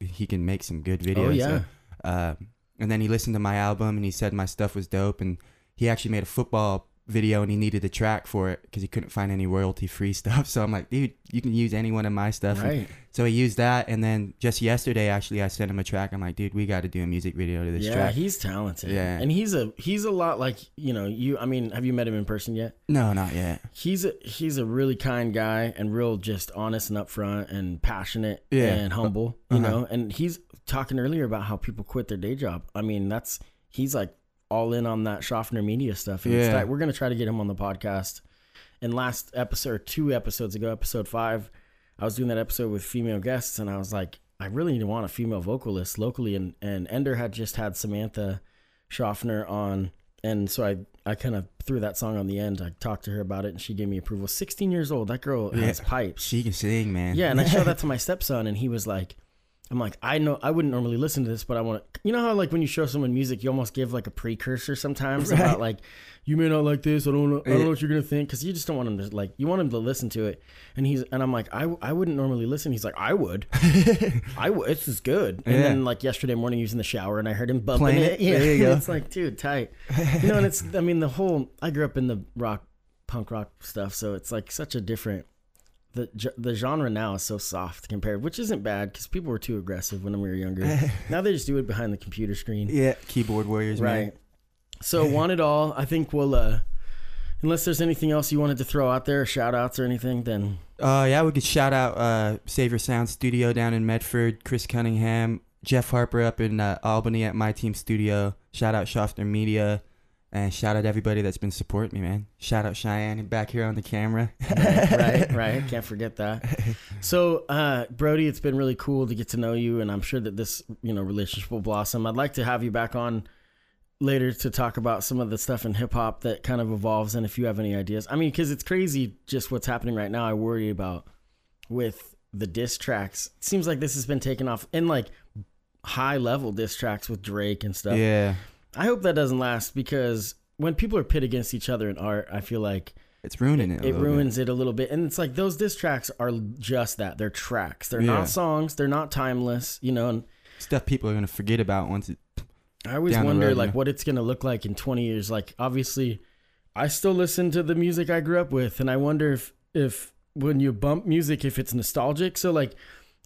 he 0.00 0.26
can 0.26 0.44
make 0.44 0.62
some 0.62 0.82
good 0.82 1.00
videos. 1.00 1.26
Oh 1.26 1.30
yeah. 1.30 1.46
so, 1.46 1.64
uh, 2.04 2.34
and 2.78 2.90
then 2.90 3.00
he 3.00 3.08
listened 3.08 3.34
to 3.34 3.40
my 3.40 3.56
album 3.56 3.96
and 3.96 4.04
he 4.04 4.10
said 4.10 4.32
my 4.32 4.46
stuff 4.46 4.74
was 4.74 4.86
dope 4.86 5.20
and 5.20 5.38
he 5.74 5.88
actually 5.88 6.10
made 6.10 6.22
a 6.22 6.26
football 6.26 6.88
video 7.12 7.42
and 7.42 7.50
he 7.50 7.56
needed 7.56 7.84
a 7.84 7.88
track 7.88 8.26
for 8.26 8.50
it 8.50 8.60
because 8.62 8.82
he 8.82 8.88
couldn't 8.88 9.10
find 9.10 9.30
any 9.30 9.46
royalty 9.46 9.86
free 9.86 10.12
stuff. 10.22 10.46
So 10.46 10.62
I'm 10.62 10.72
like, 10.72 10.90
dude, 10.90 11.12
you 11.30 11.40
can 11.40 11.52
use 11.54 11.72
any 11.74 11.92
one 11.92 12.06
of 12.06 12.12
my 12.12 12.30
stuff. 12.30 12.58
And 12.58 12.68
Right. 12.68 12.88
so 13.12 13.24
he 13.24 13.32
used 13.32 13.58
that 13.58 13.88
and 13.88 14.02
then 14.02 14.34
just 14.38 14.60
yesterday 14.62 15.08
actually 15.08 15.42
I 15.42 15.48
sent 15.48 15.70
him 15.70 15.78
a 15.78 15.84
track. 15.84 16.12
I'm 16.12 16.20
like, 16.20 16.36
dude, 16.36 16.54
we 16.54 16.66
got 16.66 16.82
to 16.82 16.88
do 16.88 17.02
a 17.02 17.06
music 17.06 17.34
video 17.36 17.64
to 17.64 17.70
this 17.70 17.84
yeah, 17.84 17.94
track. 17.94 18.14
he's 18.14 18.38
talented. 18.38 18.90
Yeah. 18.90 19.18
and 19.20 19.30
he's 19.30 19.54
a 19.54 19.72
he's 19.76 20.04
a 20.04 20.10
lot 20.10 20.40
like 20.40 20.56
you 20.76 20.92
know 20.92 21.06
you. 21.06 21.38
I 21.38 21.46
mean, 21.46 21.70
have 21.70 21.84
you 21.84 21.92
met 21.92 22.08
him 22.08 22.14
in 22.14 22.24
person 22.24 22.56
yet? 22.56 22.76
No, 22.88 23.12
not 23.12 23.34
yet. 23.34 23.60
He's 23.72 24.04
a 24.04 24.14
he's 24.22 24.58
a 24.58 24.64
really 24.64 24.96
kind 24.96 25.32
guy 25.34 25.72
and 25.76 25.94
real 25.94 26.16
just 26.16 26.50
honest 26.52 26.90
and 26.90 26.98
upfront 26.98 27.50
and 27.52 27.80
passionate 27.82 28.44
Yeah. 28.50 28.74
and 28.74 28.92
humble. 28.92 29.36
You 29.50 29.58
Uh-huh. 29.58 29.68
know, 29.70 29.86
and 29.90 30.12
he's 30.12 30.40
talking 30.66 30.98
earlier 30.98 31.24
about 31.24 31.42
how 31.44 31.56
people 31.56 31.84
quit 31.84 32.08
their 32.08 32.16
day 32.16 32.34
job. 32.34 32.62
I 32.74 32.82
mean, 32.82 33.08
that's 33.08 33.38
he's 33.68 33.94
like 33.94 34.14
all 34.52 34.72
in 34.74 34.86
on 34.86 35.04
that 35.04 35.24
Schaffner 35.24 35.62
media 35.62 35.94
stuff. 35.94 36.24
And 36.26 36.34
Yeah. 36.34 36.64
we're 36.64 36.78
gonna 36.78 36.92
try 36.92 37.08
to 37.08 37.14
get 37.14 37.26
him 37.26 37.40
on 37.40 37.46
the 37.48 37.54
podcast. 37.54 38.20
And 38.80 38.92
last 38.92 39.30
episode, 39.34 39.70
or 39.70 39.78
two 39.78 40.12
episodes 40.12 40.54
ago, 40.54 40.70
episode 40.70 41.08
five, 41.08 41.50
I 41.98 42.04
was 42.04 42.16
doing 42.16 42.28
that 42.28 42.38
episode 42.38 42.70
with 42.70 42.82
female 42.84 43.20
guests, 43.20 43.58
and 43.58 43.70
I 43.70 43.76
was 43.78 43.92
like, 43.92 44.18
I 44.40 44.46
really 44.46 44.72
need 44.72 44.80
to 44.80 44.86
want 44.88 45.04
a 45.04 45.08
female 45.08 45.40
vocalist 45.40 45.98
locally. 45.98 46.34
And 46.34 46.54
and 46.60 46.86
Ender 46.90 47.14
had 47.14 47.32
just 47.32 47.56
had 47.56 47.76
Samantha 47.76 48.40
Schaffner 48.88 49.46
on, 49.46 49.90
and 50.24 50.50
so 50.50 50.64
I 50.64 50.78
I 51.06 51.14
kind 51.14 51.34
of 51.34 51.48
threw 51.64 51.80
that 51.80 51.96
song 51.96 52.16
on 52.16 52.26
the 52.26 52.38
end. 52.38 52.60
I 52.60 52.70
talked 52.80 53.04
to 53.06 53.10
her 53.12 53.20
about 53.20 53.44
it, 53.44 53.48
and 53.50 53.60
she 53.60 53.72
gave 53.74 53.88
me 53.88 53.98
approval. 53.98 54.26
Sixteen 54.28 54.70
years 54.72 54.90
old, 54.92 55.08
that 55.08 55.20
girl 55.20 55.50
has 55.52 55.78
Yeah. 55.80 55.84
pipes. 55.88 56.22
She 56.24 56.42
can 56.42 56.52
sing, 56.52 56.92
man. 56.92 57.14
Yeah, 57.16 57.30
and 57.30 57.40
I 57.40 57.44
showed 57.44 57.64
that 57.64 57.78
to 57.78 57.86
my 57.94 57.96
stepson, 57.96 58.46
and 58.46 58.56
he 58.58 58.68
was 58.68 58.86
like, 58.86 59.16
"I'm 59.72 59.78
like, 59.80 59.96
I 60.02 60.18
know 60.18 60.38
I 60.42 60.52
wouldn't 60.52 60.70
normally 60.72 60.96
listen 60.98 61.24
to 61.24 61.30
this, 61.30 61.42
but 61.42 61.56
I 61.56 61.62
want 61.62 61.82
to." 61.94 62.00
You 62.04 62.12
know 62.12 62.20
how 62.20 62.34
like 62.34 62.52
when 62.52 62.60
you 62.62 62.68
show 62.68 62.86
someone 62.86 63.12
music, 63.12 63.42
you 63.42 63.50
almost 63.50 63.74
give 63.74 63.92
like 63.92 64.06
a 64.06 64.10
precursor 64.10 64.76
sometimes 64.76 65.30
Right. 65.32 65.40
about 65.40 65.58
like, 65.60 65.78
you 66.24 66.36
may 66.36 66.48
not 66.48 66.62
like 66.62 66.82
this. 66.82 67.06
I 67.08 67.10
don't 67.10 67.30
know. 67.30 67.40
I 67.44 67.48
don't 67.48 67.58
Yeah. 67.58 67.64
know 67.64 67.70
what 67.70 67.80
you're 67.82 67.88
gonna 67.88 68.02
think 68.02 68.28
because 68.28 68.44
you 68.44 68.52
just 68.52 68.66
don't 68.68 68.76
want 68.76 68.88
him 68.88 68.98
to 68.98 69.16
like. 69.16 69.32
You 69.38 69.48
want 69.48 69.60
him 69.62 69.70
to 69.70 69.78
listen 69.78 70.08
to 70.10 70.26
it, 70.26 70.40
and 70.76 70.86
he's 70.86 71.02
and 71.10 71.22
I'm 71.22 71.32
like, 71.32 71.48
I 71.52 71.64
I 71.82 71.92
wouldn't 71.92 72.16
normally 72.16 72.46
listen. 72.46 72.70
He's 72.70 72.84
like, 72.84 72.94
I 72.96 73.14
would. 73.14 73.46
I 74.36 74.50
would. 74.50 74.68
This 74.68 74.86
is 74.88 75.00
good. 75.00 75.42
And 75.46 75.54
Yeah. 75.56 75.62
then 75.62 75.84
like 75.84 76.02
yesterday 76.02 76.34
morning, 76.34 76.58
he 76.58 76.64
was 76.64 76.72
in 76.72 76.78
the 76.78 76.84
shower, 76.84 77.18
and 77.18 77.28
I 77.28 77.32
heard 77.32 77.50
him 77.50 77.60
bumping 77.60 77.86
Playing 77.86 78.02
it. 78.02 78.12
it? 78.12 78.20
Yeah, 78.20 78.38
There 78.38 78.54
you 78.54 78.58
go. 78.64 78.72
it's 78.76 78.88
like, 78.88 79.10
dude, 79.10 79.38
tight. 79.38 79.72
You 80.22 80.28
know, 80.28 80.36
and 80.36 80.46
it's. 80.46 80.62
I 80.74 80.80
mean, 80.80 81.00
the 81.00 81.08
whole. 81.08 81.50
I 81.62 81.70
grew 81.70 81.84
up 81.84 81.96
in 81.96 82.06
the 82.06 82.22
rock, 82.36 82.64
punk 83.06 83.30
rock 83.30 83.50
stuff, 83.64 83.94
so 83.94 84.14
it's 84.14 84.30
like 84.30 84.50
such 84.52 84.74
a 84.74 84.80
different 84.80 85.26
the 85.94 86.32
the 86.38 86.54
genre 86.54 86.88
now 86.90 87.14
is 87.14 87.22
so 87.22 87.38
soft 87.38 87.88
compared, 87.88 88.22
which 88.22 88.38
isn't 88.38 88.62
bad 88.62 88.92
because 88.92 89.06
people 89.06 89.30
were 89.30 89.38
too 89.38 89.58
aggressive 89.58 90.04
when 90.04 90.18
we 90.20 90.28
were 90.28 90.34
younger. 90.34 90.80
now 91.08 91.20
they 91.20 91.32
just 91.32 91.46
do 91.46 91.56
it 91.58 91.66
behind 91.66 91.92
the 91.92 91.96
computer 91.98 92.34
screen. 92.34 92.68
Yeah, 92.70 92.94
keyboard 93.08 93.46
warriors, 93.46 93.80
man. 93.80 94.04
Right. 94.04 94.14
So 94.80 95.04
want 95.10 95.32
it 95.32 95.40
all. 95.40 95.74
I 95.76 95.84
think 95.84 96.12
we'll 96.12 96.34
uh 96.34 96.60
unless 97.42 97.64
there's 97.64 97.80
anything 97.80 98.10
else 98.10 98.32
you 98.32 98.40
wanted 98.40 98.58
to 98.58 98.64
throw 98.64 98.90
out 98.90 99.04
there, 99.04 99.26
shout 99.26 99.54
outs 99.54 99.78
or 99.78 99.84
anything, 99.84 100.22
then 100.22 100.58
Uh, 100.80 101.06
yeah, 101.08 101.22
we 101.22 101.32
could 101.32 101.42
shout 101.42 101.72
out 101.72 101.96
uh, 101.96 102.38
Savior 102.46 102.78
Sound 102.78 103.08
Studio 103.08 103.52
down 103.52 103.74
in 103.74 103.84
Medford, 103.84 104.44
Chris 104.44 104.66
Cunningham, 104.66 105.40
Jeff 105.64 105.90
Harper 105.90 106.22
up 106.22 106.40
in 106.40 106.60
uh, 106.60 106.78
Albany 106.82 107.24
at 107.24 107.34
My 107.34 107.52
Team 107.52 107.74
Studio. 107.74 108.34
Shout 108.52 108.74
out 108.74 108.88
Schaffner 108.88 109.24
Media, 109.24 109.82
and 110.32 110.52
shout 110.52 110.76
out 110.76 110.86
everybody 110.86 111.20
that's 111.20 111.36
been 111.36 111.50
supporting 111.50 112.00
me, 112.00 112.08
man. 112.08 112.26
Shout 112.38 112.64
out 112.64 112.74
Cheyenne 112.74 113.26
back 113.26 113.50
here 113.50 113.64
on 113.64 113.74
the 113.74 113.82
camera. 113.82 114.32
right, 114.56 115.30
right. 115.32 115.62
Can't 115.68 115.84
forget 115.84 116.16
that. 116.16 116.42
So, 117.02 117.44
uh, 117.50 117.84
Brody, 117.90 118.26
it's 118.26 118.40
been 118.40 118.56
really 118.56 118.74
cool 118.74 119.06
to 119.06 119.14
get 119.14 119.28
to 119.28 119.36
know 119.36 119.52
you, 119.52 119.80
and 119.80 119.92
I'm 119.92 120.00
sure 120.00 120.20
that 120.20 120.36
this, 120.36 120.62
you 120.82 120.94
know, 120.94 121.02
relationship 121.02 121.50
will 121.50 121.60
blossom. 121.60 122.06
I'd 122.06 122.16
like 122.16 122.34
to 122.34 122.44
have 122.44 122.64
you 122.64 122.70
back 122.70 122.96
on 122.96 123.24
later 124.00 124.32
to 124.32 124.50
talk 124.50 124.78
about 124.78 125.04
some 125.04 125.20
of 125.20 125.28
the 125.28 125.36
stuff 125.36 125.66
in 125.66 125.74
hip 125.74 125.92
hop 125.92 126.22
that 126.22 126.42
kind 126.42 126.62
of 126.62 126.72
evolves, 126.72 127.14
and 127.14 127.26
if 127.26 127.38
you 127.38 127.44
have 127.44 127.58
any 127.58 127.74
ideas. 127.74 128.06
I 128.10 128.16
mean, 128.16 128.30
because 128.30 128.50
it's 128.50 128.64
crazy 128.64 129.16
just 129.26 129.50
what's 129.50 129.66
happening 129.66 129.94
right 129.94 130.10
now. 130.10 130.24
I 130.24 130.32
worry 130.32 130.70
about 130.70 131.06
with 131.68 132.14
the 132.32 132.46
diss 132.46 132.78
tracks. 132.78 133.28
It 133.36 133.44
seems 133.44 133.66
like 133.66 133.80
this 133.80 133.94
has 133.96 134.06
been 134.06 134.20
taken 134.20 134.48
off 134.48 134.66
in 134.72 134.88
like 134.88 135.06
high 135.84 136.16
level 136.16 136.52
diss 136.52 136.74
tracks 136.74 137.08
with 137.08 137.20
Drake 137.20 137.64
and 137.64 137.76
stuff. 137.76 137.98
yeah, 137.98 138.36
I 138.76 138.84
hope 138.84 139.02
that 139.02 139.14
doesn't 139.14 139.38
last 139.38 139.74
because 139.74 140.34
when 140.56 140.74
people 140.74 140.98
are 140.98 141.04
pit 141.04 141.22
against 141.22 141.54
each 141.54 141.68
other 141.68 141.88
in 141.90 141.98
art, 141.98 142.28
I 142.32 142.40
feel 142.40 142.60
like 142.60 142.94
it's 143.22 143.40
ruining 143.40 143.70
it. 143.70 143.80
a 143.80 143.82
it 143.82 143.86
little 143.86 144.00
bit. 144.00 144.06
ruins 144.06 144.38
it 144.38 144.48
a 144.48 144.54
little 144.54 144.72
bit. 144.72 144.90
And 144.90 145.06
it's 145.06 145.18
like 145.18 145.34
those 145.34 145.56
diss 145.56 145.76
tracks 145.76 146.10
are 146.18 146.30
just 146.58 146.96
that. 146.98 147.18
They're 147.18 147.30
tracks. 147.30 147.88
They're 147.88 148.00
Yeah. 148.00 148.14
not 148.14 148.28
songs. 148.28 148.74
They're 148.74 148.88
not 148.88 149.10
timeless, 149.10 149.78
you 149.82 149.92
know. 149.92 150.08
And 150.08 150.24
stuff 150.58 150.86
people 150.86 151.10
are 151.10 151.14
gonna 151.14 151.26
forget 151.26 151.60
about 151.60 151.88
once 151.88 152.08
it. 152.08 152.18
I 152.84 152.96
always 152.96 153.16
wonder 153.16 153.48
road, 153.48 153.56
like 153.56 153.74
what 153.74 153.86
it's 153.86 154.02
going 154.02 154.16
to 154.16 154.22
look 154.22 154.42
like 154.42 154.66
in 154.66 154.74
20 154.74 155.04
years. 155.04 155.30
Like 155.30 155.54
obviously 155.56 156.20
I 156.74 156.88
still 156.88 157.12
listen 157.12 157.52
to 157.52 157.62
the 157.62 157.76
music 157.76 158.10
I 158.10 158.18
grew 158.18 158.40
up 158.40 158.50
with 158.50 158.80
and 158.80 158.90
I 158.90 158.96
wonder 158.96 159.32
if 159.34 159.52
if 159.72 160.12
when 160.34 160.58
you 160.58 160.72
bump 160.72 161.06
music 161.06 161.44
if 161.44 161.60
it's 161.60 161.72
nostalgic. 161.72 162.36
So 162.36 162.50
like 162.50 162.74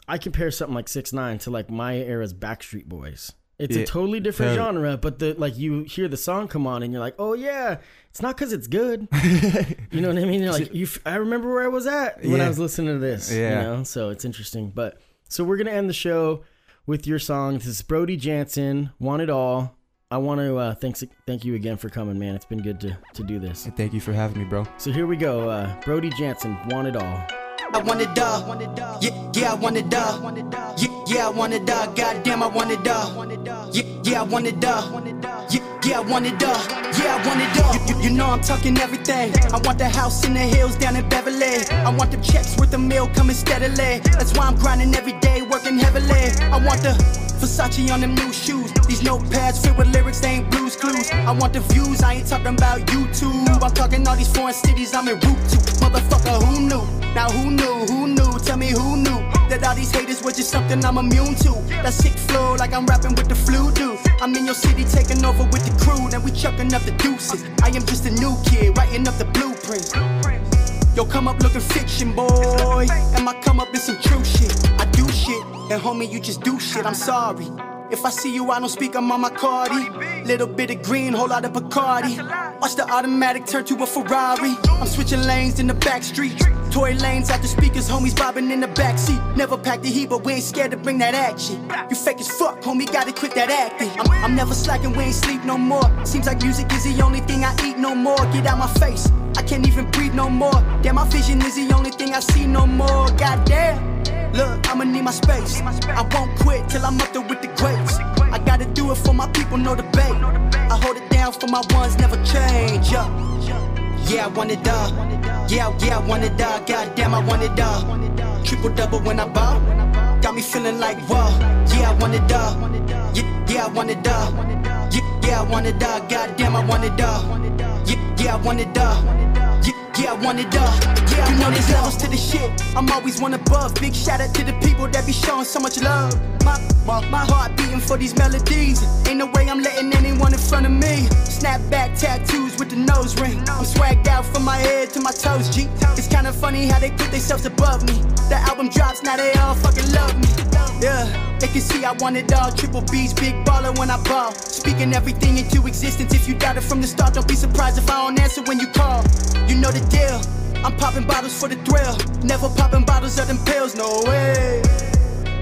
I 0.07 0.19
compare 0.19 0.51
something 0.51 0.75
like 0.75 0.87
6ix9ine 0.87 1.41
to 1.41 1.51
like 1.51 1.71
my 1.71 1.97
era's 1.97 2.35
Backstreet 2.35 2.85
Boys. 2.85 3.33
It's 3.59 3.75
Yeah, 3.77 3.83
a 3.83 3.87
totally 3.87 4.21
different 4.21 4.57
totally. 4.57 4.75
genre, 4.83 4.97
but 4.99 5.19
the 5.19 5.35
like 5.39 5.57
you 5.57 5.85
hear 5.85 6.09
the 6.09 6.17
song 6.19 6.47
come 6.47 6.67
on 6.67 6.83
and 6.83 6.93
you're 6.93 7.01
like, 7.01 7.15
"Oh 7.19 7.33
yeah, 7.33 7.79
it's 8.11 8.21
not 8.21 8.37
cuz 8.37 8.53
it's 8.53 8.67
good." 8.67 9.09
You 9.91 10.03
know 10.03 10.09
what 10.09 10.19
I 10.19 10.27
mean? 10.27 10.43
You're 10.43 10.53
like, 10.53 10.75
you, 10.75 10.85
f- 10.85 10.99
I 11.07 11.15
remember 11.15 11.51
where 11.55 11.65
I 11.65 11.69
was 11.69 11.87
at 11.87 12.23
when 12.23 12.41
I 12.43 12.49
was 12.49 12.59
listening 12.59 12.95
to 12.95 12.99
this. 12.99 13.33
Yeah. 13.33 13.49
You 13.49 13.67
know, 13.79 13.83
so 13.85 14.11
it's 14.11 14.25
interesting. 14.27 14.71
But 14.75 15.01
so 15.29 15.43
we're 15.43 15.57
gonna 15.57 15.71
end 15.71 15.89
the 15.89 15.95
show 15.95 16.43
with 16.87 17.07
your 17.07 17.19
song. 17.19 17.55
This 17.55 17.67
is 17.67 17.81
Brody 17.83 18.17
Jansen, 18.19 18.91
"Want 18.99 19.23
It 19.23 19.31
All." 19.31 19.75
I 20.11 20.19
want 20.19 20.41
to 20.41 20.57
uh, 20.57 20.75
thanks 20.75 21.03
thank 21.27 21.45
you 21.47 21.55
again 21.55 21.79
for 21.79 21.89
coming, 21.89 22.19
man. 22.19 22.35
It's 22.35 22.45
been 22.45 22.63
good 22.63 22.79
to 22.81 22.97
to 23.15 23.23
do 23.25 23.39
this. 23.39 23.69
Thank 23.75 23.95
you 23.95 24.01
for 24.01 24.13
having 24.13 24.39
me, 24.39 24.45
bro. 24.45 24.67
So 24.77 24.93
here 24.93 25.07
we 25.07 25.17
go. 25.17 25.49
Uh, 25.49 25.81
Brody 25.81 26.11
Jansen, 26.11 26.57
"Want 26.69 26.89
It 26.89 26.97
All." 26.97 27.46
I 27.73 27.79
want 27.79 28.01
it 28.01 28.19
all. 28.19 28.41
Yeah, 29.01 29.11
yeah, 29.35 29.53
I 29.53 29.55
want 29.55 29.77
it 29.77 29.95
all. 29.95 30.33
Yeah, 30.77 31.05
yeah, 31.07 31.27
I 31.27 31.31
want 31.31 31.53
it 31.53 31.69
all. 31.69 31.93
Goddamn, 31.95 32.43
I 32.43 32.47
want 32.47 32.71
it 32.71 32.89
all. 32.89 33.27
Yeah, 33.73 33.83
yeah, 34.05 34.21
I 34.21 34.25
want 34.25 34.47
it 34.47 34.65
all. 34.65 35.03
Yeah, 35.51 35.81
yeah, 35.85 35.99
I 35.99 36.01
want 36.01 36.27
it 36.27 36.43
all. 36.43 36.63
Yeah, 36.99 37.17
I 37.17 37.27
want 37.27 37.41
it 37.41 37.65
all. 37.65 37.75
You, 37.75 37.97
you, 37.97 38.03
you 38.05 38.17
know 38.17 38.27
I'm 38.27 38.41
talking 38.41 38.79
everything. 38.79 39.35
I 39.53 39.59
want 39.65 39.79
the 39.79 39.89
house 39.89 40.25
in 40.25 40.35
the 40.35 40.41
hills 40.41 40.77
down 40.77 40.97
in 40.97 41.09
Beverly. 41.09 41.67
I 41.71 41.91
want 41.91 42.11
the 42.13 42.19
checks 42.19 42.57
worth 42.57 42.73
a 42.75 42.79
meal 42.79 43.09
coming 43.09 43.37
steadily. 43.37 44.01
That's 44.13 44.37
why 44.37 44.47
I'm 44.47 44.57
grinding 44.57 44.95
every 44.95 45.19
day, 45.21 45.43
working 45.43 45.79
heavily. 45.79 46.31
I 46.53 46.59
want 46.65 46.83
the 46.83 46.95
Versace 47.37 47.91
on 47.93 48.01
them 48.01 48.15
new 48.15 48.33
shoes. 48.33 48.73
These 48.89 49.03
notepads 49.03 49.63
filled 49.63 49.79
with 49.79 49.89
lyrics, 49.89 50.21
they 50.21 50.29
ain't 50.41 50.51
Blue's 50.51 50.77
Clues. 50.77 51.11
I 51.11 51.33
want 51.33 51.53
the 51.53 51.61
views, 51.61 52.03
I 52.03 52.15
ain't 52.15 52.29
talking 52.29 52.55
about 52.55 52.81
YouTube. 52.87 53.63
I'm 53.63 53.75
talking 53.75 54.07
all 54.09 54.17
these 54.17 54.33
foreign 54.35 54.55
cities 54.55 54.95
I'm 54.95 55.09
en 55.09 55.15
route 55.15 55.49
to. 55.51 55.57
Motherfucker? 55.83 56.46
Now 57.17 57.31
who 57.31 57.51
knew? 57.51 57.77
Who 57.89 58.09
knew? 58.09 58.31
Tell 58.45 58.59
me 58.59 58.69
who 58.69 58.99
knew? 58.99 59.21
That 59.49 59.65
all 59.67 59.75
these 59.75 59.91
haters 59.91 60.23
were 60.23 60.33
just 60.33 60.51
something 60.51 60.85
I'm 60.85 60.99
immune 60.99 61.35
to. 61.37 61.53
That 61.83 61.95
sick 61.95 62.13
flow, 62.13 62.57
like 62.57 62.75
I'm 62.75 62.85
rapping 62.85 63.15
with 63.15 63.31
the 63.31 63.35
flu, 63.35 63.73
dude. 63.73 63.99
I'm 64.21 64.37
in 64.37 64.45
your 64.45 64.55
city 64.55 64.85
taking 64.85 65.25
over 65.25 65.45
with 65.45 65.65
the 65.65 65.73
crew, 65.83 66.11
then 66.11 66.23
we 66.23 66.31
chucking 66.31 66.75
up 66.75 66.83
the 66.83 66.93
deuces. 66.93 67.43
I 67.63 67.69
am 67.69 67.87
just 67.87 68.05
a 68.05 68.11
new 68.11 68.37
kid, 68.45 68.77
writing 68.77 69.09
up 69.09 69.15
the 69.17 69.25
blueprints. 69.25 69.95
Yo, 70.95 71.07
come 71.07 71.27
up 71.27 71.41
looking 71.41 71.63
fiction, 71.63 72.13
boy. 72.15 72.87
And 73.15 73.25
my 73.25 73.33
come 73.41 73.61
up 73.61 73.75
is 73.75 73.85
some 73.85 73.99
true 74.03 74.23
shit. 74.23 74.53
I 74.79 74.85
do 74.85 75.09
shit, 75.09 75.43
and 75.73 75.81
homie, 75.81 76.13
you 76.13 76.21
just 76.21 76.43
do 76.43 76.61
shit. 76.61 76.85
I'm 76.85 76.93
sorry. 76.93 77.49
If 77.91 78.05
I 78.05 78.11
see 78.11 78.35
you, 78.35 78.51
I 78.51 78.61
don't 78.61 78.69
speak, 78.69 78.95
I'm 78.95 79.11
on 79.11 79.23
my 79.23 79.31
Cardi. 79.31 79.89
Little 80.27 80.49
bit 80.49 80.71
of 80.71 80.83
green, 80.83 81.15
whole 81.15 81.29
lot 81.29 81.47
of 81.47 81.55
Bacardi. 81.55 82.19
Watch 82.61 82.77
the 82.77 82.85
automatic 82.93 83.47
turn 83.47 83.65
to 83.65 83.83
a 83.83 83.87
Ferrari. 83.87 84.55
I'm 84.69 84.87
switching 84.87 85.23
lanes 85.23 85.61
in 85.61 85.67
the 85.67 85.75
back 85.75 86.03
streets. 86.03 86.45
Toy 86.77 86.93
lanes 86.97 87.31
out 87.31 87.41
the 87.41 87.49
speakers, 87.49 87.89
homies 87.89 88.15
bobbing 88.15 88.51
in 88.51 88.61
the 88.61 88.67
backseat. 88.67 89.35
Never 89.35 89.57
packed 89.57 89.83
the 89.83 89.89
heat, 89.89 90.11
but 90.11 90.27
we 90.27 90.35
ain't 90.35 90.43
scared 90.43 90.73
to 90.73 90.77
bring 90.77 90.99
that 90.99 91.15
action. 91.15 91.67
You 91.89 91.97
fake 91.97 92.21
as 92.21 92.29
fuck, 92.29 92.61
homie, 92.61 92.85
gotta 92.93 93.15
quit 93.15 93.35
that 93.35 93.49
acting. 93.49 93.89
I'm, 93.99 94.11
I'm 94.23 94.35
never 94.35 94.53
slacking, 94.53 94.93
we 94.95 95.05
ain't 95.05 95.15
sleep 95.15 95.43
no 95.47 95.57
more. 95.57 95.89
Seems 96.05 96.27
like 96.27 96.43
music 96.43 96.71
is 96.75 96.85
the 96.85 97.03
only 97.03 97.21
thing 97.21 97.45
I 97.47 97.57
eat 97.65 97.79
no 97.79 97.95
more. 97.95 98.19
Get 98.31 98.45
out 98.45 98.59
my 98.59 98.71
face, 98.75 99.11
I 99.39 99.43
can't 99.43 99.67
even 99.67 99.91
breathe 99.91 100.13
no 100.13 100.29
more. 100.29 100.61
Damn, 100.83 100.97
my 100.97 101.09
vision 101.09 101.41
is 101.41 101.55
the 101.55 101.75
only 101.75 101.93
thing 101.93 102.13
I 102.13 102.21
see 102.21 102.47
no 102.47 102.67
more. 102.67 103.09
Goddamn. 103.17 104.05
Look, 104.35 104.71
I'ma 104.71 104.85
need 104.85 105.01
my 105.01 105.13
space. 105.13 105.63
I 105.63 106.03
won't 106.13 106.39
quit 106.41 106.69
till 106.69 106.85
I'm 106.85 107.01
up 107.01 107.11
there 107.11 107.23
with 107.23 107.41
the 107.41 107.49
greats. 107.57 107.97
I 108.21 108.39
gotta 108.45 108.67
do 108.67 108.93
it 108.93 108.97
for 108.97 109.15
my 109.15 109.29
people, 109.31 109.57
no 109.57 109.75
debate. 109.75 110.21
I 110.53 110.79
hold 110.83 110.99
it 110.99 111.09
down 111.09 111.33
for 111.33 111.47
my 111.47 111.63
ones, 111.71 111.97
never 111.97 112.17
change. 112.23 112.93
Yeah, 112.93 113.09
yeah 114.09 114.27
I 114.27 114.29
want 114.29 114.51
it 114.51 114.69
all. 114.69 114.91
Yeah, 115.49 115.77
yeah, 115.79 115.99
I 115.99 116.07
want 116.07 116.25
it 116.25 116.41
all. 116.41 116.61
Goddamn, 116.65 117.15
I 117.15 117.21
want 117.25 117.43
it 117.43 117.61
all. 117.61 117.83
Triple 118.45 118.71
double 118.71 119.01
when 119.01 119.21
I 119.21 119.29
ball. 119.29 119.61
Got 120.21 120.35
me 120.35 120.43
feeling 120.43 120.81
like 120.81 120.99
whoa. 121.09 121.29
Yeah, 121.75 121.91
I 121.91 121.95
want 122.01 122.15
it 122.15 122.33
all. 122.33 122.55
Yeah, 123.15 123.45
yeah, 123.49 123.67
I 123.67 123.69
want 123.69 123.91
it 123.91 124.07
all. 124.09 124.33
Yeah, 124.91 125.21
yeah, 125.23 125.41
I 125.41 125.45
want 125.45 125.67
it 125.67 125.83
all. 125.83 126.01
Goddamn, 126.09 126.57
I 126.57 126.65
want 126.65 126.85
it 126.85 127.01
all. 127.01 127.23
Yeah, 127.87 128.17
yeah, 128.19 128.35
I 128.35 128.37
want 128.43 128.61
it 128.61 128.79
all. 128.79 129.36
Yeah, 129.99 130.13
I 130.13 130.15
want 130.23 130.39
it 130.39 130.55
all. 130.57 130.77
Yeah, 131.11 131.31
you 131.31 131.39
know 131.39 131.51
there's 131.51 131.71
levels 131.71 131.97
to 131.99 132.09
the 132.09 132.19
shit. 132.19 132.51
I'm 132.77 132.91
always 132.91 133.19
one 133.19 133.33
above. 133.33 133.75
Big 133.77 133.95
shout 133.95 134.21
out 134.21 134.35
to 134.35 134.45
the 134.45 134.53
people 134.61 134.87
that 134.89 135.07
be 135.07 135.13
showing 135.13 135.47
so 135.47 135.59
much 135.59 135.81
love. 135.81 136.13
My, 136.45 136.61
my, 136.85 137.01
my 137.09 137.25
heart 137.25 137.57
beating 137.57 137.81
for 137.81 137.97
these 137.97 138.15
melodies. 138.15 138.83
Ain't 139.09 139.17
no 139.17 139.27
way 139.27 139.49
I'm 139.49 139.63
letting 139.63 139.91
anyone 139.95 140.35
in 140.35 140.39
front 140.39 140.67
of 140.67 140.73
me. 140.73 141.09
Snapback 141.25 141.99
tattoos 141.99 142.59
with 142.59 142.69
the 142.69 142.77
nose 142.77 143.19
ring. 143.19 143.39
I'm 143.49 143.65
swagged 143.65 144.07
out 144.07 144.27
from 144.27 144.45
my 144.45 144.59
head 144.59 144.91
to 144.91 145.01
my 145.01 145.13
toes, 145.13 145.49
G. 145.49 145.67
It's 145.97 146.09
kinda 146.09 146.31
funny 146.31 146.67
how 146.67 146.79
they 146.79 146.91
put 146.91 147.11
themselves 147.11 147.47
above 147.47 147.83
me. 147.85 147.95
The 148.29 148.37
album 148.37 148.69
drops, 148.69 149.03
now 149.03 149.17
they 149.17 149.33
all 149.33 149.55
fucking 149.55 149.91
love 149.93 150.15
me. 150.21 150.46
Yeah, 150.81 151.39
they 151.39 151.49
can 151.49 151.61
see 151.61 151.85
I 151.85 151.93
want 151.93 152.17
it 152.17 152.33
all. 152.33 152.53
Triple 152.53 152.83
B's, 152.83 153.15
big 153.15 153.35
baller 153.45 153.77
when 153.79 153.91
I 153.91 154.03
ball. 154.05 154.33
Speaking 154.33 154.95
everything 154.95 155.39
into 155.39 155.67
existence. 155.67 156.15
If 156.15 156.29
you 156.29 156.35
doubt 156.35 156.57
it 156.57 156.63
from 156.63 156.81
the 156.81 156.87
start, 156.87 157.15
don't 157.15 157.27
be 157.27 157.35
surprised 157.35 157.79
if 157.79 157.91
I 157.91 158.03
don't 158.03 158.19
answer 158.21 158.43
when 158.43 158.59
you 158.61 158.69
call. 158.69 159.03
You 159.49 159.57
know 159.57 159.71
the 159.71 159.85
deal. 159.89 160.21
I'm 160.65 160.77
popping 160.77 161.07
bottles 161.07 161.39
for 161.39 161.49
the 161.49 161.57
thrill. 161.65 161.97
Never 162.25 162.49
popping 162.49 162.85
bottles 162.85 163.19
of 163.19 163.29
them 163.29 163.39
pills, 163.45 163.75
no 163.75 164.03
way. 164.07 164.63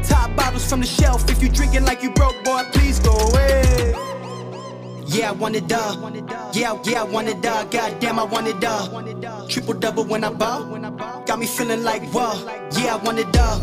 Top 0.03 0.35
bottles 0.37 0.69
from 0.69 0.81
the 0.81 0.87
shelf. 0.87 1.29
If 1.31 1.43
you 1.43 1.49
drinking 1.49 1.85
like 1.85 2.03
you 2.03 2.11
broke, 2.11 2.43
boy, 2.45 2.63
please 2.73 3.01
go 3.01 3.13
away. 3.13 3.95
Yeah, 5.07 5.31
I 5.31 5.33
want 5.33 5.57
it 5.57 5.73
all. 5.73 6.11
Yeah, 6.53 6.77
yeah, 6.85 7.03
I 7.03 7.05
want 7.05 7.29
it 7.29 7.47
all. 7.47 7.65
Goddamn, 7.67 8.19
I 8.19 8.25
want 8.25 8.49
it 8.49 8.65
all. 8.65 9.49
Triple 9.49 9.75
double 9.75 10.05
when 10.05 10.25
I 10.25 10.31
ball. 10.31 10.65
Got 11.27 11.39
me 11.39 11.47
feeling 11.47 11.85
like 11.85 12.03
whoa. 12.13 12.35
Yeah, 12.77 12.95
I 12.95 12.97
want 12.97 13.19
it 13.19 13.37
all. 13.39 13.61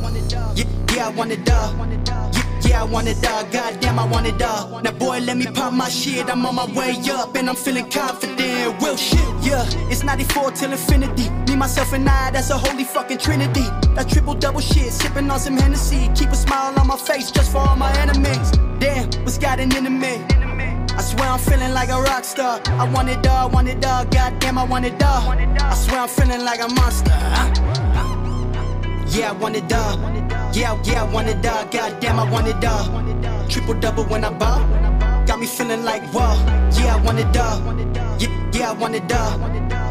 Yeah, 0.55 0.65
yeah, 0.95 1.07
I 1.07 1.09
want 1.09 1.31
it 1.31 1.49
all. 1.51 1.73
Yeah, 1.75 2.51
yeah, 2.61 2.81
I 2.81 2.85
want 2.85 3.07
it 3.07 3.27
all. 3.27 3.43
Goddamn, 3.45 3.99
I 3.99 4.05
want 4.05 4.27
it 4.27 4.41
all. 4.41 4.81
Now, 4.81 4.91
boy, 4.91 5.19
let 5.19 5.37
me 5.37 5.45
pop 5.47 5.73
my 5.73 5.89
shit. 5.89 6.29
I'm 6.29 6.45
on 6.45 6.55
my 6.55 6.65
way 6.73 6.95
up 7.11 7.35
and 7.35 7.49
I'm 7.49 7.55
feeling 7.55 7.89
confident. 7.89 8.81
Real 8.81 8.97
shit, 8.97 9.19
yeah. 9.41 9.65
It's 9.89 10.03
94 10.03 10.51
till 10.51 10.71
infinity. 10.71 11.29
Me, 11.47 11.55
myself, 11.55 11.93
and 11.93 12.07
I, 12.07 12.31
that's 12.31 12.49
a 12.49 12.57
holy 12.57 12.83
fucking 12.83 13.17
trinity. 13.19 13.65
That 13.95 14.07
triple 14.09 14.35
double 14.35 14.61
shit, 14.61 14.91
sipping 14.91 15.29
on 15.29 15.39
some 15.39 15.57
Hennessy. 15.57 16.09
Keep 16.15 16.29
a 16.29 16.35
smile 16.35 16.77
on 16.79 16.87
my 16.87 16.97
face 16.97 17.31
just 17.31 17.51
for 17.51 17.59
all 17.59 17.75
my 17.75 17.91
enemies. 17.99 18.51
Damn, 18.79 19.09
what's 19.23 19.37
got 19.37 19.59
an 19.59 19.73
enemy? 19.75 20.23
I 20.93 21.01
swear 21.01 21.29
I'm 21.29 21.39
feeling 21.39 21.73
like 21.73 21.89
a 21.89 22.01
rock 22.01 22.23
star. 22.23 22.61
I 22.65 22.87
want 22.89 23.09
it 23.09 23.25
all, 23.27 23.49
want 23.49 23.67
it 23.69 23.85
all. 23.85 24.05
Goddamn, 24.05 24.57
I 24.57 24.63
want 24.63 24.85
it 24.85 25.01
all. 25.03 25.29
I 25.29 25.73
swear 25.75 26.01
I'm 26.01 26.09
feeling 26.09 26.43
like 26.43 26.61
a 26.61 26.67
monster. 26.67 27.80
Yeah, 29.11 29.31
I 29.31 29.33
want 29.33 29.57
it 29.57 29.71
all. 29.73 29.99
Yeah, 30.53 30.81
yeah, 30.83 31.03
I 31.03 31.13
want 31.13 31.27
it 31.27 31.45
all. 31.45 31.65
Goddamn, 31.65 32.19
I 32.19 32.31
want 32.31 32.47
it 32.47 32.63
all. 32.63 33.47
Triple 33.49 33.73
double 33.73 34.05
when 34.05 34.23
I 34.23 34.29
ball. 34.31 34.61
Got 35.27 35.39
me 35.39 35.47
feeling 35.47 35.83
like 35.83 36.03
whoa. 36.13 36.33
Yeah, 36.79 36.95
I 36.95 37.01
want 37.03 37.19
it 37.19 37.35
all. 37.35 37.59
Yeah, 38.19 38.49
yeah, 38.53 38.69
I 38.71 38.73
want 38.73 38.95
it 38.95 39.11
all. 39.11 39.37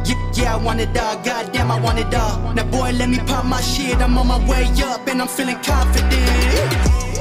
Yeah, 0.06 0.32
yeah, 0.32 0.54
I 0.54 0.56
want 0.56 0.80
it 0.80 0.96
all. 0.98 1.16
Goddamn, 1.22 1.70
I 1.70 1.78
want 1.80 1.98
it 1.98 2.14
all. 2.14 2.54
Now, 2.54 2.64
boy, 2.64 2.92
let 2.92 3.10
me 3.10 3.18
pop 3.18 3.44
my 3.44 3.60
shit. 3.60 3.96
I'm 3.98 4.16
on 4.16 4.26
my 4.26 4.38
way 4.48 4.64
up 4.84 5.06
and 5.06 5.20
I'm 5.20 5.28
feeling 5.28 5.58
confident. 5.62 7.19